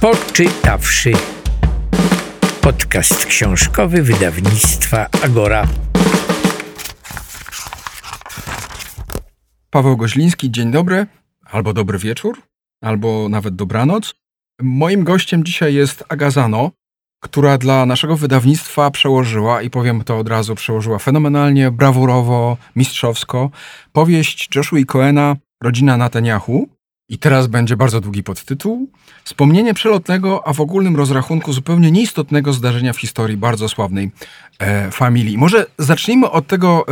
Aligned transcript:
Poczytawszy. 0.00 1.12
Podcast 2.60 3.26
książkowy 3.26 4.02
wydawnictwa 4.02 5.06
Agora. 5.24 5.66
Paweł 9.70 9.96
Goźliński, 9.96 10.50
dzień 10.50 10.70
dobry, 10.70 11.06
albo 11.44 11.72
dobry 11.72 11.98
wieczór, 11.98 12.42
albo 12.82 13.28
nawet 13.28 13.56
dobranoc. 13.56 14.14
Moim 14.60 15.04
gościem 15.04 15.44
dzisiaj 15.44 15.74
jest 15.74 16.04
Agazano, 16.08 16.70
która 17.22 17.58
dla 17.58 17.86
naszego 17.86 18.16
wydawnictwa 18.16 18.90
przełożyła, 18.90 19.62
i 19.62 19.70
powiem 19.70 20.04
to 20.04 20.18
od 20.18 20.28
razu, 20.28 20.54
przełożyła 20.54 20.98
fenomenalnie, 20.98 21.70
brawurowo, 21.70 22.56
mistrzowsko, 22.76 23.50
powieść 23.92 24.48
Joshua 24.56 24.84
Coena 24.86 25.36
Rodzina 25.62 25.96
Netanyahu. 25.96 26.77
I 27.08 27.18
teraz 27.18 27.46
będzie 27.46 27.76
bardzo 27.76 28.00
długi 28.00 28.22
podtytuł. 28.22 28.90
Wspomnienie 29.24 29.74
przelotnego, 29.74 30.48
a 30.48 30.52
w 30.52 30.60
ogólnym 30.60 30.96
rozrachunku 30.96 31.52
zupełnie 31.52 31.90
nieistotnego 31.90 32.52
zdarzenia 32.52 32.92
w 32.92 33.00
historii 33.00 33.36
bardzo 33.36 33.68
sławnej 33.68 34.10
e, 34.58 34.90
familii. 34.90 35.38
Może 35.38 35.66
zacznijmy 35.78 36.30
od 36.30 36.46
tego 36.46 36.86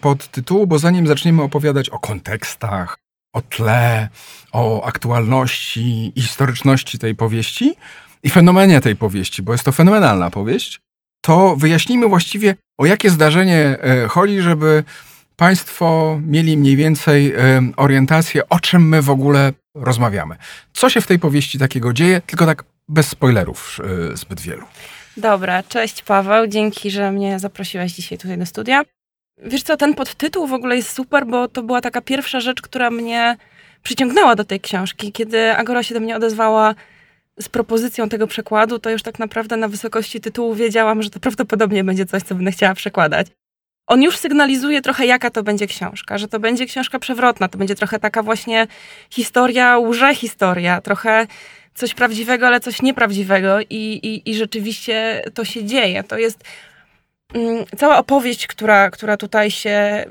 podtytułu, 0.00 0.66
bo 0.66 0.78
zanim 0.78 1.06
zaczniemy 1.06 1.42
opowiadać 1.42 1.90
o 1.90 1.98
kontekstach, 1.98 2.98
o 3.32 3.42
tle, 3.42 4.08
o 4.52 4.84
aktualności 4.84 6.12
historyczności 6.16 6.98
tej 6.98 7.14
powieści 7.14 7.74
i 8.22 8.30
fenomenie 8.30 8.80
tej 8.80 8.96
powieści, 8.96 9.42
bo 9.42 9.52
jest 9.52 9.64
to 9.64 9.72
fenomenalna 9.72 10.30
powieść, 10.30 10.80
to 11.20 11.56
wyjaśnijmy 11.56 12.08
właściwie, 12.08 12.56
o 12.78 12.86
jakie 12.86 13.10
zdarzenie 13.10 13.78
e, 13.80 14.08
chodzi, 14.08 14.40
żeby 14.40 14.84
Państwo 15.36 16.18
mieli 16.26 16.56
mniej 16.56 16.76
więcej 16.76 17.34
orientację, 17.76 18.48
o 18.48 18.60
czym 18.60 18.88
my 18.88 19.02
w 19.02 19.10
ogóle 19.10 19.52
rozmawiamy. 19.74 20.36
Co 20.72 20.90
się 20.90 21.00
w 21.00 21.06
tej 21.06 21.18
powieści 21.18 21.58
takiego 21.58 21.92
dzieje, 21.92 22.20
tylko 22.26 22.46
tak 22.46 22.64
bez 22.88 23.08
spoilerów 23.08 23.78
e, 24.12 24.16
zbyt 24.16 24.40
wielu. 24.40 24.66
Dobra, 25.16 25.62
cześć 25.62 26.02
Paweł, 26.02 26.46
dzięki, 26.46 26.90
że 26.90 27.12
mnie 27.12 27.38
zaprosiłeś 27.38 27.92
dzisiaj 27.92 28.18
tutaj 28.18 28.38
do 28.38 28.46
studia. 28.46 28.82
Wiesz 29.42 29.62
co, 29.62 29.76
ten 29.76 29.94
podtytuł 29.94 30.46
w 30.46 30.52
ogóle 30.52 30.76
jest 30.76 30.92
super, 30.92 31.26
bo 31.26 31.48
to 31.48 31.62
była 31.62 31.80
taka 31.80 32.00
pierwsza 32.00 32.40
rzecz, 32.40 32.62
która 32.62 32.90
mnie 32.90 33.36
przyciągnęła 33.82 34.34
do 34.34 34.44
tej 34.44 34.60
książki. 34.60 35.12
Kiedy 35.12 35.56
Agora 35.56 35.82
się 35.82 35.94
do 35.94 36.00
mnie 36.00 36.16
odezwała 36.16 36.74
z 37.40 37.48
propozycją 37.48 38.08
tego 38.08 38.26
przekładu, 38.26 38.78
to 38.78 38.90
już 38.90 39.02
tak 39.02 39.18
naprawdę 39.18 39.56
na 39.56 39.68
wysokości 39.68 40.20
tytułu 40.20 40.54
wiedziałam, 40.54 41.02
że 41.02 41.10
to 41.10 41.20
prawdopodobnie 41.20 41.84
będzie 41.84 42.06
coś, 42.06 42.22
co 42.22 42.34
będę 42.34 42.52
chciała 42.52 42.74
przekładać 42.74 43.26
on 43.86 44.02
już 44.02 44.16
sygnalizuje 44.16 44.82
trochę, 44.82 45.06
jaka 45.06 45.30
to 45.30 45.42
będzie 45.42 45.66
książka, 45.66 46.18
że 46.18 46.28
to 46.28 46.40
będzie 46.40 46.66
książka 46.66 46.98
przewrotna, 46.98 47.48
to 47.48 47.58
będzie 47.58 47.74
trochę 47.74 47.98
taka 47.98 48.22
właśnie 48.22 48.66
historia, 49.10 49.78
łże 49.78 50.14
historia, 50.14 50.80
trochę 50.80 51.26
coś 51.74 51.94
prawdziwego, 51.94 52.46
ale 52.46 52.60
coś 52.60 52.82
nieprawdziwego 52.82 53.60
i, 53.60 54.00
i, 54.02 54.30
i 54.30 54.34
rzeczywiście 54.34 55.22
to 55.34 55.44
się 55.44 55.64
dzieje. 55.64 56.04
To 56.04 56.18
jest 56.18 56.44
mm, 57.34 57.64
cała 57.76 57.98
opowieść, 57.98 58.46
która, 58.46 58.90
która 58.90 59.16
tutaj 59.16 59.50
się 59.50 60.04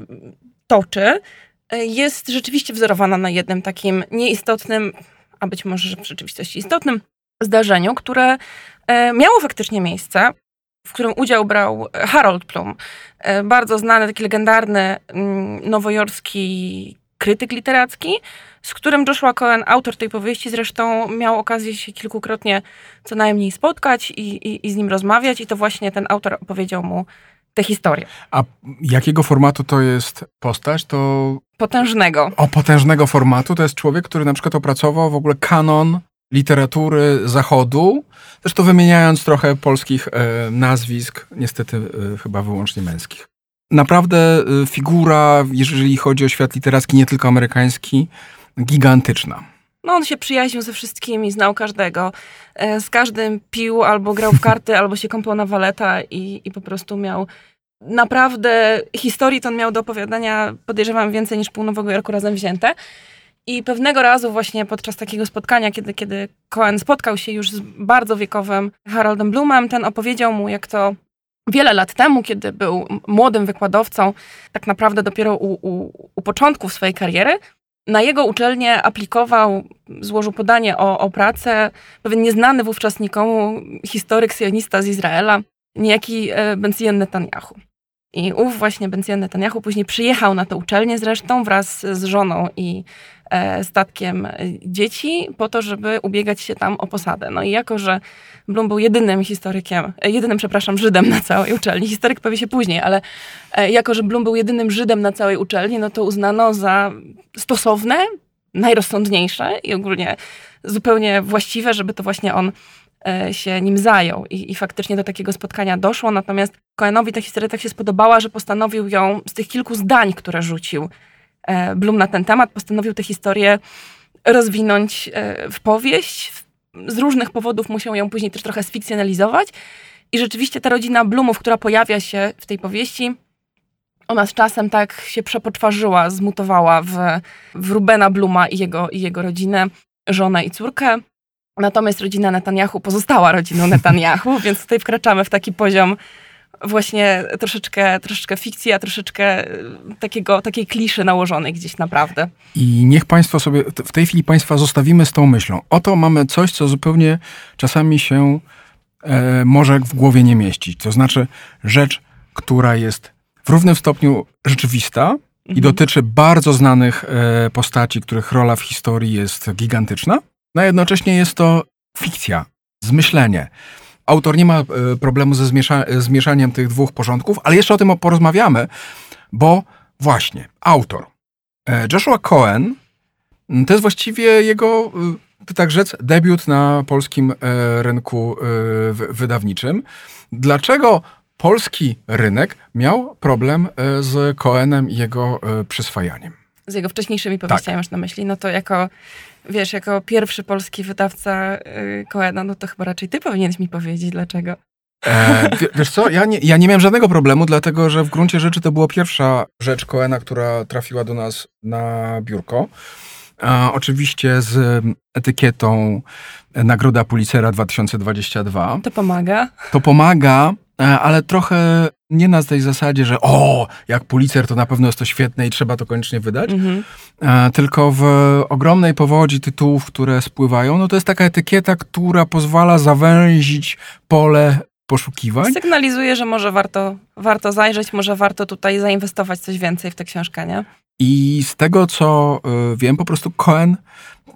toczy, 0.67 1.19
jest 1.71 2.27
rzeczywiście 2.27 2.73
wzorowana 2.73 3.17
na 3.17 3.29
jednym 3.29 3.61
takim 3.61 4.03
nieistotnym, 4.11 4.93
a 5.39 5.47
być 5.47 5.65
może 5.65 5.95
w 5.95 6.07
rzeczywistości 6.07 6.59
istotnym 6.59 7.01
zdarzeniu, 7.43 7.95
które 7.95 8.37
e, 8.87 9.13
miało 9.13 9.39
faktycznie 9.39 9.81
miejsce 9.81 10.31
w 10.85 10.93
którym 10.93 11.13
udział 11.15 11.45
brał 11.45 11.87
Harold 11.93 12.45
Plum, 12.45 12.75
e, 13.19 13.43
bardzo 13.43 13.77
znany, 13.77 14.07
taki 14.07 14.23
legendarny 14.23 14.97
mm, 15.07 15.69
nowojorski 15.69 16.97
krytyk 17.17 17.51
literacki, 17.51 18.13
z 18.61 18.73
którym 18.73 19.05
Joshua 19.07 19.33
Cohen, 19.33 19.63
autor 19.67 19.95
tej 19.95 20.09
powieści, 20.09 20.49
zresztą 20.49 21.07
miał 21.07 21.39
okazję 21.39 21.75
się 21.75 21.91
kilkukrotnie 21.91 22.61
co 23.03 23.15
najmniej 23.15 23.51
spotkać 23.51 24.11
i, 24.11 24.47
i, 24.47 24.67
i 24.67 24.71
z 24.71 24.75
nim 24.75 24.89
rozmawiać, 24.89 25.41
i 25.41 25.47
to 25.47 25.55
właśnie 25.55 25.91
ten 25.91 26.05
autor 26.09 26.33
opowiedział 26.33 26.83
mu 26.83 27.05
tę 27.53 27.63
historię. 27.63 28.05
A 28.31 28.43
jakiego 28.81 29.23
formatu 29.23 29.63
to 29.63 29.81
jest 29.81 30.25
postać? 30.39 30.85
To. 30.85 31.37
Potężnego. 31.57 32.31
O, 32.37 32.47
potężnego 32.47 33.07
formatu. 33.07 33.55
To 33.55 33.63
jest 33.63 33.75
człowiek, 33.75 34.05
który 34.05 34.25
na 34.25 34.33
przykład 34.33 34.55
opracował 34.55 35.11
w 35.11 35.15
ogóle 35.15 35.35
kanon 35.39 35.99
literatury 36.35 37.19
zachodu, 37.25 38.03
zresztą 38.41 38.63
wymieniając 38.63 39.23
trochę 39.23 39.55
polskich 39.55 40.07
e, 40.07 40.51
nazwisk, 40.51 41.27
niestety 41.31 41.77
e, 42.13 42.17
chyba 42.17 42.41
wyłącznie 42.41 42.83
męskich. 42.83 43.27
Naprawdę 43.71 44.17
e, 44.17 44.65
figura, 44.65 45.45
jeżeli 45.51 45.97
chodzi 45.97 46.25
o 46.25 46.29
świat 46.29 46.55
literacki, 46.55 46.97
nie 46.97 47.05
tylko 47.05 47.27
amerykański, 47.27 48.07
gigantyczna. 48.65 49.43
No 49.83 49.93
on 49.93 50.05
się 50.05 50.17
przyjaźnił 50.17 50.61
ze 50.61 50.73
wszystkimi, 50.73 51.31
znał 51.31 51.53
każdego. 51.53 52.11
Z 52.79 52.89
każdym 52.89 53.39
pił 53.51 53.83
albo 53.83 54.13
grał 54.13 54.31
w 54.31 54.39
karty, 54.39 54.77
albo 54.79 54.95
się 54.95 55.07
kąpał 55.07 55.35
na 55.35 55.45
waleta 55.45 56.01
i, 56.01 56.41
i 56.45 56.51
po 56.51 56.61
prostu 56.61 56.97
miał 56.97 57.27
naprawdę 57.81 58.81
historii 58.97 59.41
to 59.41 59.49
on 59.49 59.55
miał 59.55 59.71
do 59.71 59.79
opowiadania, 59.79 60.55
podejrzewam, 60.65 61.11
więcej 61.11 61.37
niż 61.37 61.49
pół 61.49 61.63
Nowego 61.63 61.91
Jorku 61.91 62.11
razem 62.11 62.35
wzięte. 62.35 62.75
I 63.47 63.63
pewnego 63.63 64.01
razu 64.01 64.31
właśnie 64.31 64.65
podczas 64.65 64.95
takiego 64.95 65.25
spotkania, 65.25 65.71
kiedy, 65.71 65.93
kiedy 65.93 66.29
Cohen 66.49 66.79
spotkał 66.79 67.17
się 67.17 67.31
już 67.31 67.51
z 67.51 67.59
bardzo 67.59 68.17
wiekowym 68.17 68.71
Haroldem 68.87 69.31
Blumem, 69.31 69.69
ten 69.69 69.85
opowiedział 69.85 70.33
mu, 70.33 70.49
jak 70.49 70.67
to 70.67 70.95
wiele 71.49 71.73
lat 71.73 71.93
temu, 71.93 72.23
kiedy 72.23 72.51
był 72.51 72.87
młodym 73.07 73.45
wykładowcą, 73.45 74.13
tak 74.51 74.67
naprawdę 74.67 75.03
dopiero 75.03 75.35
u, 75.35 75.53
u, 75.53 75.91
u 76.15 76.21
początków 76.21 76.73
swojej 76.73 76.93
kariery, 76.93 77.39
na 77.87 78.01
jego 78.01 78.25
uczelnię 78.25 78.81
aplikował, 78.81 79.63
złożył 80.01 80.31
podanie 80.31 80.77
o, 80.77 80.99
o 80.99 81.09
pracę 81.09 81.71
pewien 82.01 82.21
nieznany 82.21 82.63
wówczas 82.63 82.99
nikomu 82.99 83.61
historyk 83.87 84.33
sionista 84.33 84.81
z 84.81 84.87
Izraela, 84.87 85.41
niejaki 85.75 86.29
e, 86.31 86.57
Benzion 86.57 86.97
Netanyahu. 86.97 87.55
I 88.13 88.33
ów 88.33 88.57
właśnie 88.57 88.89
Benzion 88.89 89.19
Netanyahu 89.19 89.61
później 89.61 89.85
przyjechał 89.85 90.33
na 90.33 90.45
tę 90.45 90.55
uczelnię 90.55 90.97
zresztą 90.97 91.43
wraz 91.43 91.85
z 91.91 92.03
żoną 92.03 92.47
i 92.57 92.83
statkiem 93.63 94.27
dzieci 94.65 95.27
po 95.37 95.49
to, 95.49 95.61
żeby 95.61 95.99
ubiegać 96.01 96.41
się 96.41 96.55
tam 96.55 96.75
o 96.75 96.87
posadę. 96.87 97.29
No 97.31 97.43
i 97.43 97.51
jako, 97.51 97.77
że 97.77 97.99
Blum 98.47 98.67
był 98.67 98.79
jedynym 98.79 99.23
historykiem, 99.23 99.93
e, 100.01 100.09
jedynym, 100.09 100.37
przepraszam, 100.37 100.77
Żydem 100.77 101.09
na 101.09 101.21
całej 101.21 101.53
uczelni, 101.53 101.87
historyk 101.87 102.19
powie 102.19 102.37
się 102.37 102.47
później, 102.47 102.79
ale 102.79 103.01
e, 103.51 103.71
jako, 103.71 103.93
że 103.93 104.03
Blum 104.03 104.23
był 104.23 104.35
jedynym 104.35 104.71
Żydem 104.71 105.01
na 105.01 105.11
całej 105.11 105.37
uczelni, 105.37 105.79
no 105.79 105.89
to 105.89 106.03
uznano 106.03 106.53
za 106.53 106.91
stosowne, 107.37 107.95
najrozsądniejsze 108.53 109.59
i 109.63 109.73
ogólnie 109.73 110.15
zupełnie 110.63 111.21
właściwe, 111.21 111.73
żeby 111.73 111.93
to 111.93 112.03
właśnie 112.03 112.33
on 112.33 112.51
się 113.31 113.61
nim 113.61 113.77
zajął. 113.77 114.25
I, 114.29 114.51
I, 114.51 114.55
faktycznie 114.55 114.95
do 114.95 115.03
takiego 115.03 115.33
spotkania 115.33 115.77
doszło, 115.77 116.11
natomiast 116.11 116.53
Cohenowi 116.75 117.11
ta 117.11 117.21
historia 117.21 117.49
tak 117.49 117.61
się 117.61 117.69
spodobała, 117.69 118.19
że 118.19 118.29
postanowił 118.29 118.87
ją 118.87 119.21
z 119.29 119.33
tych 119.33 119.47
kilku 119.47 119.75
zdań, 119.75 120.13
które 120.13 120.41
rzucił 120.41 120.89
E, 121.47 121.75
Blum 121.75 121.97
na 121.97 122.07
ten 122.07 122.25
temat 122.25 122.51
postanowił 122.51 122.93
tę 122.93 123.03
historię 123.03 123.59
rozwinąć 124.25 125.09
e, 125.13 125.51
w 125.51 125.59
powieść. 125.59 126.33
Z 126.87 126.97
różnych 126.97 127.31
powodów 127.31 127.69
musiał 127.69 127.95
ją 127.95 128.09
później 128.09 128.31
też 128.31 128.41
trochę 128.41 128.63
sfikcjonalizować. 128.63 129.47
I 130.11 130.19
rzeczywiście 130.19 130.61
ta 130.61 130.69
rodzina 130.69 131.05
Blumów, 131.05 131.39
która 131.39 131.57
pojawia 131.57 131.99
się 131.99 132.33
w 132.37 132.45
tej 132.45 132.59
powieści, 132.59 133.15
ona 134.07 134.25
z 134.25 134.33
czasem 134.33 134.69
tak 134.69 135.01
się 135.01 135.23
przepoczwarzyła, 135.23 136.09
zmutowała 136.09 136.81
w, 136.81 136.97
w 137.55 137.71
Rubena 137.71 138.09
Bluma 138.09 138.47
i 138.47 138.57
jego, 138.57 138.89
i 138.89 139.01
jego 139.01 139.21
rodzinę, 139.21 139.67
żonę 140.07 140.43
i 140.43 140.51
córkę. 140.51 140.97
Natomiast 141.57 142.01
rodzina 142.01 142.31
Netanyahu 142.31 142.79
pozostała 142.79 143.31
rodziną 143.31 143.67
Netanyahu, 143.77 144.39
więc 144.39 144.61
tutaj 144.61 144.79
wkraczamy 144.79 145.25
w 145.25 145.29
taki 145.29 145.53
poziom 145.53 145.97
właśnie 146.63 147.23
troszeczkę, 147.39 147.99
troszeczkę 147.99 148.37
fikcji, 148.37 148.71
a 148.71 148.79
troszeczkę 148.79 149.23
e, 149.23 149.57
takiego, 149.99 150.41
takiej 150.41 150.67
kliszy 150.67 151.03
nałożonej 151.03 151.53
gdzieś 151.53 151.77
naprawdę. 151.77 152.29
I 152.55 152.85
niech 152.85 153.05
Państwo 153.05 153.39
sobie, 153.39 153.63
w 153.85 153.91
tej 153.91 154.05
chwili 154.05 154.23
Państwa 154.23 154.57
zostawimy 154.57 155.05
z 155.05 155.11
tą 155.11 155.25
myślą. 155.25 155.61
Oto 155.69 155.95
mamy 155.95 156.25
coś, 156.25 156.51
co 156.51 156.67
zupełnie 156.67 157.19
czasami 157.57 157.99
się 157.99 158.39
e, 159.03 159.45
może 159.45 159.79
w 159.79 159.93
głowie 159.93 160.23
nie 160.23 160.35
mieścić. 160.35 160.79
To 160.79 160.91
znaczy 160.91 161.27
rzecz, 161.63 162.01
która 162.33 162.75
jest 162.75 163.11
w 163.43 163.49
równym 163.49 163.75
stopniu 163.75 164.25
rzeczywista 164.47 165.01
mhm. 165.01 165.57
i 165.57 165.61
dotyczy 165.61 166.03
bardzo 166.03 166.53
znanych 166.53 167.03
e, 167.03 167.49
postaci, 167.49 168.01
których 168.01 168.31
rola 168.31 168.55
w 168.55 168.61
historii 168.61 169.13
jest 169.13 169.53
gigantyczna, 169.53 170.19
no 170.55 170.61
a 170.61 170.65
jednocześnie 170.65 171.15
jest 171.15 171.33
to 171.33 171.63
fikcja, 171.97 172.45
zmyślenie. 172.83 173.47
Autor 174.05 174.37
nie 174.37 174.45
ma 174.45 174.59
e, 174.59 174.65
problemu 174.99 175.35
ze 175.35 175.45
zmiesza 175.45 175.85
zmieszaniem 175.97 176.51
tych 176.51 176.67
dwóch 176.67 176.91
porządków, 176.91 177.39
ale 177.43 177.55
jeszcze 177.55 177.73
o 177.73 177.77
tym 177.77 177.97
porozmawiamy, 177.97 178.67
bo 179.31 179.63
właśnie, 179.99 180.47
autor. 180.61 181.05
E, 181.69 181.87
Joshua 181.93 182.17
Cohen 182.17 182.75
to 183.67 183.73
jest 183.73 183.81
właściwie 183.81 184.23
jego, 184.23 184.91
e, 185.49 185.53
tak 185.53 185.71
rzec, 185.71 185.95
debiut 185.99 186.47
na 186.47 186.83
polskim 186.87 187.33
rynku 187.81 188.35
wydawniczym. 189.09 189.83
Dlaczego 190.31 191.01
polski 191.37 191.95
rynek 192.07 192.57
miał 192.75 193.15
problem 193.15 193.67
z 193.99 194.37
Cohenem 194.37 194.89
i 194.89 194.95
jego 194.95 195.39
przyswajaniem? 195.69 196.44
Z 196.67 196.73
jego 196.73 196.89
wcześniejszymi 196.89 197.39
powieściami 197.39 197.77
masz 197.77 197.89
na 197.91 197.97
myśli, 197.97 198.25
no 198.25 198.37
to 198.37 198.47
jako, 198.47 198.89
wiesz, 199.49 199.73
jako 199.73 200.01
pierwszy 200.01 200.43
polski 200.43 200.83
wydawca 200.83 201.55
y, 201.57 202.05
Koena, 202.09 202.43
no 202.43 202.55
to 202.55 202.67
chyba 202.67 202.85
raczej 202.85 203.09
ty 203.09 203.19
powinieneś 203.19 203.59
mi 203.59 203.67
powiedzieć, 203.69 204.09
dlaczego. 204.09 204.55
E, 205.05 205.49
wie- 205.61 205.67
wiesz 205.75 205.89
co, 205.89 206.09
ja 206.09 206.25
nie, 206.25 206.37
ja 206.37 206.57
nie 206.57 206.67
miałem 206.67 206.81
żadnego 206.81 207.09
problemu, 207.09 207.45
dlatego 207.45 207.89
że 207.89 208.03
w 208.03 208.09
gruncie 208.09 208.39
rzeczy 208.39 208.61
to 208.61 208.71
była 208.71 208.87
pierwsza 208.87 209.45
rzecz 209.61 209.85
Coena, 209.85 210.19
która 210.19 210.65
trafiła 210.65 211.03
do 211.03 211.13
nas 211.13 211.47
na 211.63 212.19
biurko. 212.21 212.67
E, 213.43 213.69
oczywiście 213.73 214.41
z 214.41 214.83
etykietą 215.13 216.01
Nagroda 216.55 217.03
Pulitzera 217.03 217.51
2022. 217.51 218.79
To 218.83 218.91
pomaga. 218.91 219.47
To 219.71 219.81
pomaga, 219.81 220.53
ale 220.77 221.23
trochę 221.23 221.87
nie 222.09 222.27
na 222.27 222.43
tej 222.43 222.61
zasadzie, 222.61 223.05
że 223.05 223.21
o, 223.21 223.67
jak 223.87 224.05
Pulitzer 224.05 224.47
to 224.47 224.55
na 224.55 224.65
pewno 224.65 224.87
jest 224.87 224.99
to 224.99 225.05
świetne 225.05 225.47
i 225.47 225.49
trzeba 225.49 225.77
to 225.77 225.85
koniecznie 225.85 226.19
wydać, 226.19 226.51
Mhm. 226.51 226.83
e, 227.21 227.51
tylko 227.51 227.91
w 227.91 228.03
ogromnej 228.49 228.93
powodzi 228.93 229.39
tytułów, 229.39 229.85
które 229.85 230.21
spływają, 230.21 230.77
no 230.77 230.87
to 230.87 230.95
jest 230.95 231.07
taka 231.07 231.23
etykieta, 231.23 231.75
która 231.75 232.25
pozwala 232.25 232.77
zawęzić 232.77 233.77
pole 234.07 234.59
poszukiwań. 234.87 235.53
Sygnalizuje, 235.53 236.15
że 236.15 236.25
może 236.25 236.51
warto, 236.51 236.95
warto 237.17 237.51
zajrzeć, 237.51 237.93
może 237.93 238.15
warto 238.15 238.45
tutaj 238.45 238.79
zainwestować 238.79 239.39
coś 239.39 239.57
więcej 239.57 239.91
w 239.91 239.95
tę 239.95 240.03
książkę, 240.03 240.47
nie? 240.47 240.65
I 240.99 241.43
z 241.47 241.55
tego, 241.55 241.87
co 241.87 242.39
y, 242.73 242.77
wiem, 242.77 242.97
po 242.97 243.05
prostu 243.05 243.31
Cohen 243.31 243.77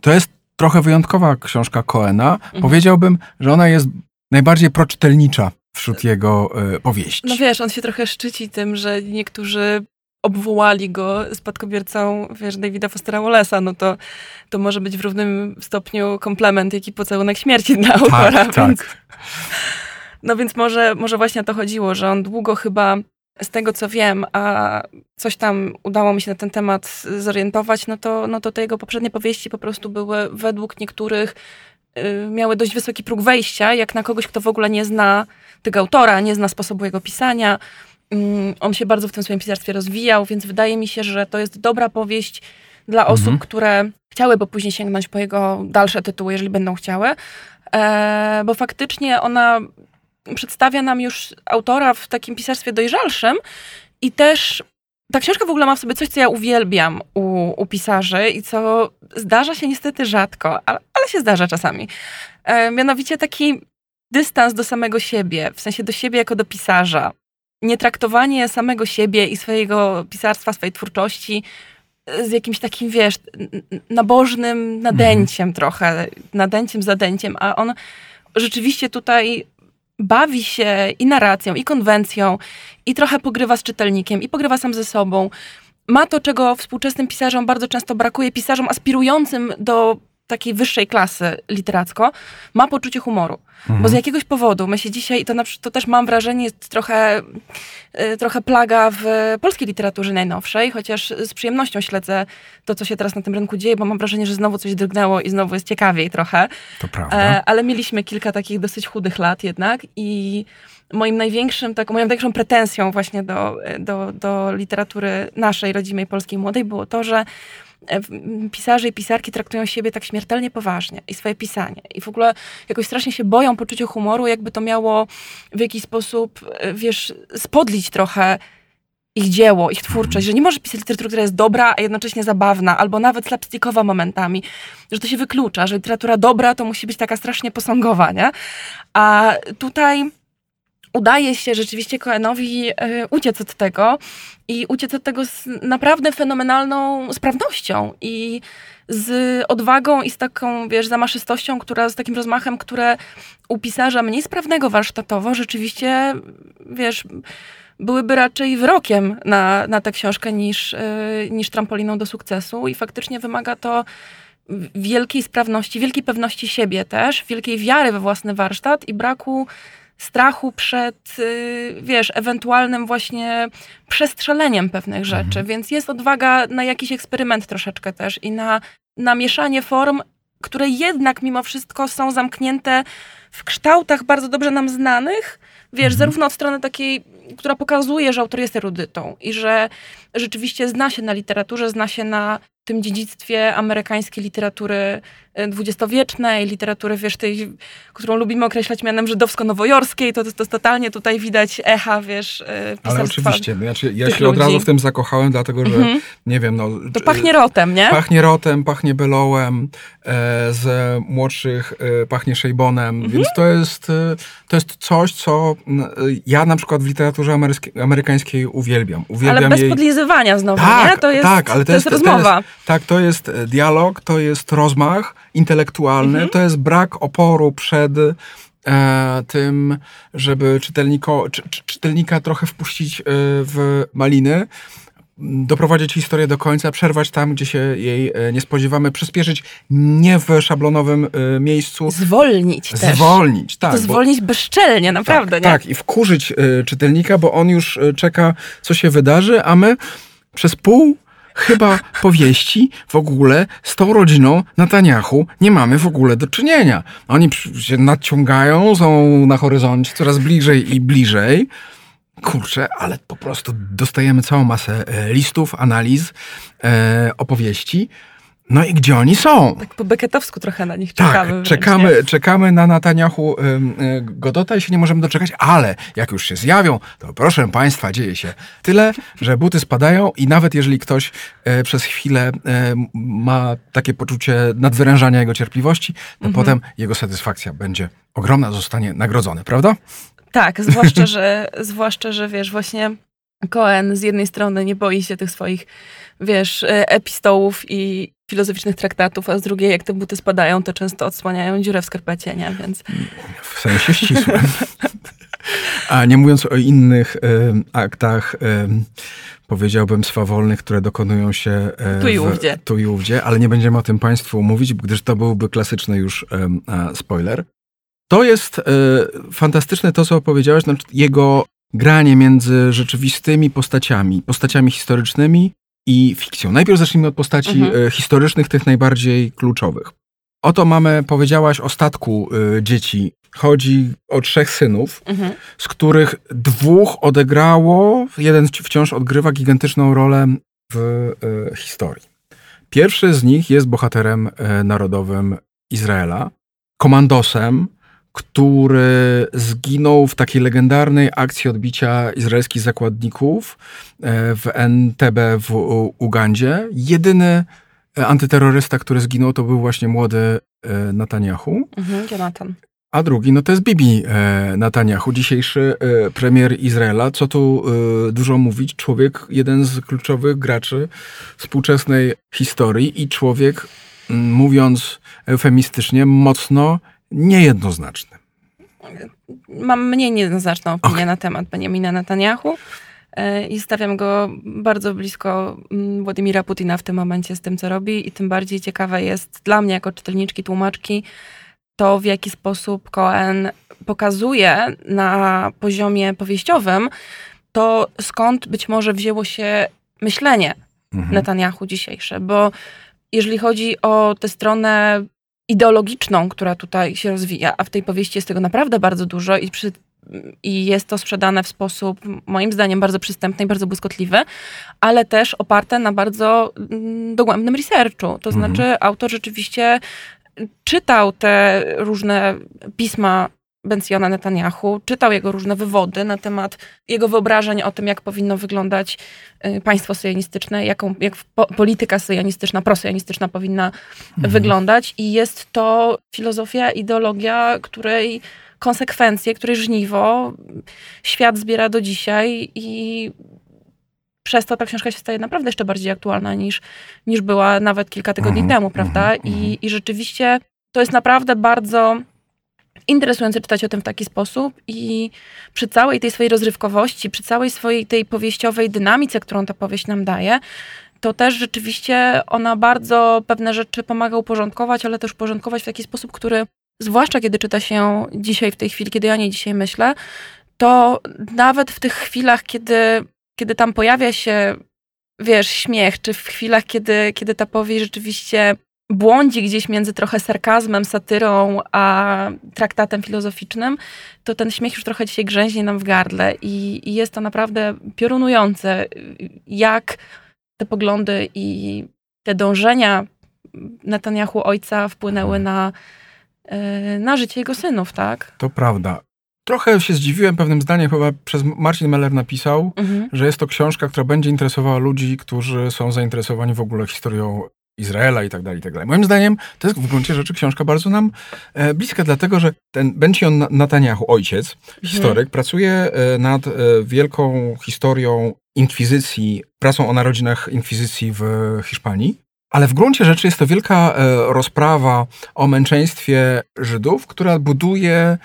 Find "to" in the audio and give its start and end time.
0.01-0.11, 13.73-13.97, 14.49-14.59, 21.43-21.53, 27.97-28.27, 28.41-28.51, 41.25-41.37, 86.05-86.19, 95.25-95.33, 95.61-95.71, 102.65-102.75, 106.79-106.87, 116.85-117.03, 124.51-124.61, 134.99-135.07, 136.55-136.65, 163.55-163.85, 200.13-200.23, 200.23-200.31, 200.31-200.45, 206.93-206.99, 213.35-213.45, 214.47-214.57, 220.97-221.11, 221.59-221.67, 221.67-221.73, 222.03-222.11, 222.83-222.99, 224.01-224.19, 226.29-226.39, 243.71-243.77, 276.99-277.13, 285.93-285.99, 300.63-300.73, 315.01-315.15, 318.11-318.23, 319.91-320.05, 359.33-359.43, 363.41-363.51, 391.75-391.99, 397.51-397.87, 410.87-410.97, 418.21-418.29, 435.51-435.97, 444.45-444.57, 450.71-450.79, 460.99-461.13, 470.57-471.01, 484.23-484.35, 487.13-487.21, 498.37-498.49, 503.37-503.47, 509.59-509.67, 523.39-523.47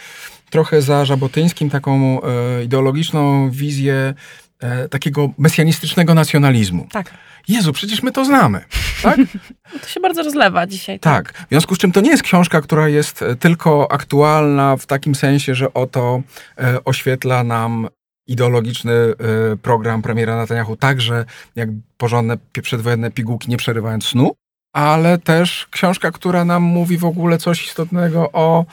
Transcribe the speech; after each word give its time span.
trochę 0.51 0.83
za 0.83 1.05
Żabotyńskim 1.05 1.71
taką 1.71 2.21
e, 2.23 2.65
ideologiczną 2.65 3.51
wizję 3.51 4.15
e, 4.61 4.89
takiego 4.89 5.31
mesjanistycznego 5.39 6.15
nacjonalizmu. 6.15 6.87
Tak. 6.91 7.11
Jezu, 7.49 7.73
przecież 7.73 8.03
my 8.03 8.13
to 8.13 8.25
znamy, 8.25 8.65
tak? 9.03 9.19
To 9.83 9.89
się 9.89 10.01
bardzo 10.01 10.23
rozlewa 10.23 10.67
dzisiaj. 10.67 11.01
Tak. 11.01 11.33
W 11.33 11.49
związku 11.51 11.75
z 11.75 11.79
czym 11.79 11.93
to 11.93 12.01
nie 12.01 12.11
jest 12.11 12.23
książka, 12.23 12.61
która 12.61 12.89
jest 12.89 13.23
e, 13.23 13.37
tylko 13.37 13.93
aktualna 13.93 14.77
w 14.77 14.87
takim 14.87 15.15
sensie, 15.15 15.55
że 15.55 15.75
oto 15.75 16.23
e, 16.59 16.85
oświetla 16.85 17.45
nam 17.45 17.89
ideologiczny 18.27 18.93
y, 18.93 19.57
program 19.57 20.03
premiera 20.03 20.37
Netanyahu, 20.37 20.77
także 20.77 21.25
jak 21.57 21.69
porządne 21.97 22.37
przedwojenne 22.63 23.11
pigułki, 23.11 23.51
nie 23.51 23.57
przerywając 23.57 24.05
snu, 24.05 24.35
ale 24.73 25.19
też 25.19 25.67
książka, 25.71 26.11
która 26.11 26.45
nam 26.45 26.63
mówi 26.63 26.99
w 26.99 27.05
ogóle 27.05 27.39
coś 27.39 27.67
istotnego 27.67 28.33
o 28.33 28.65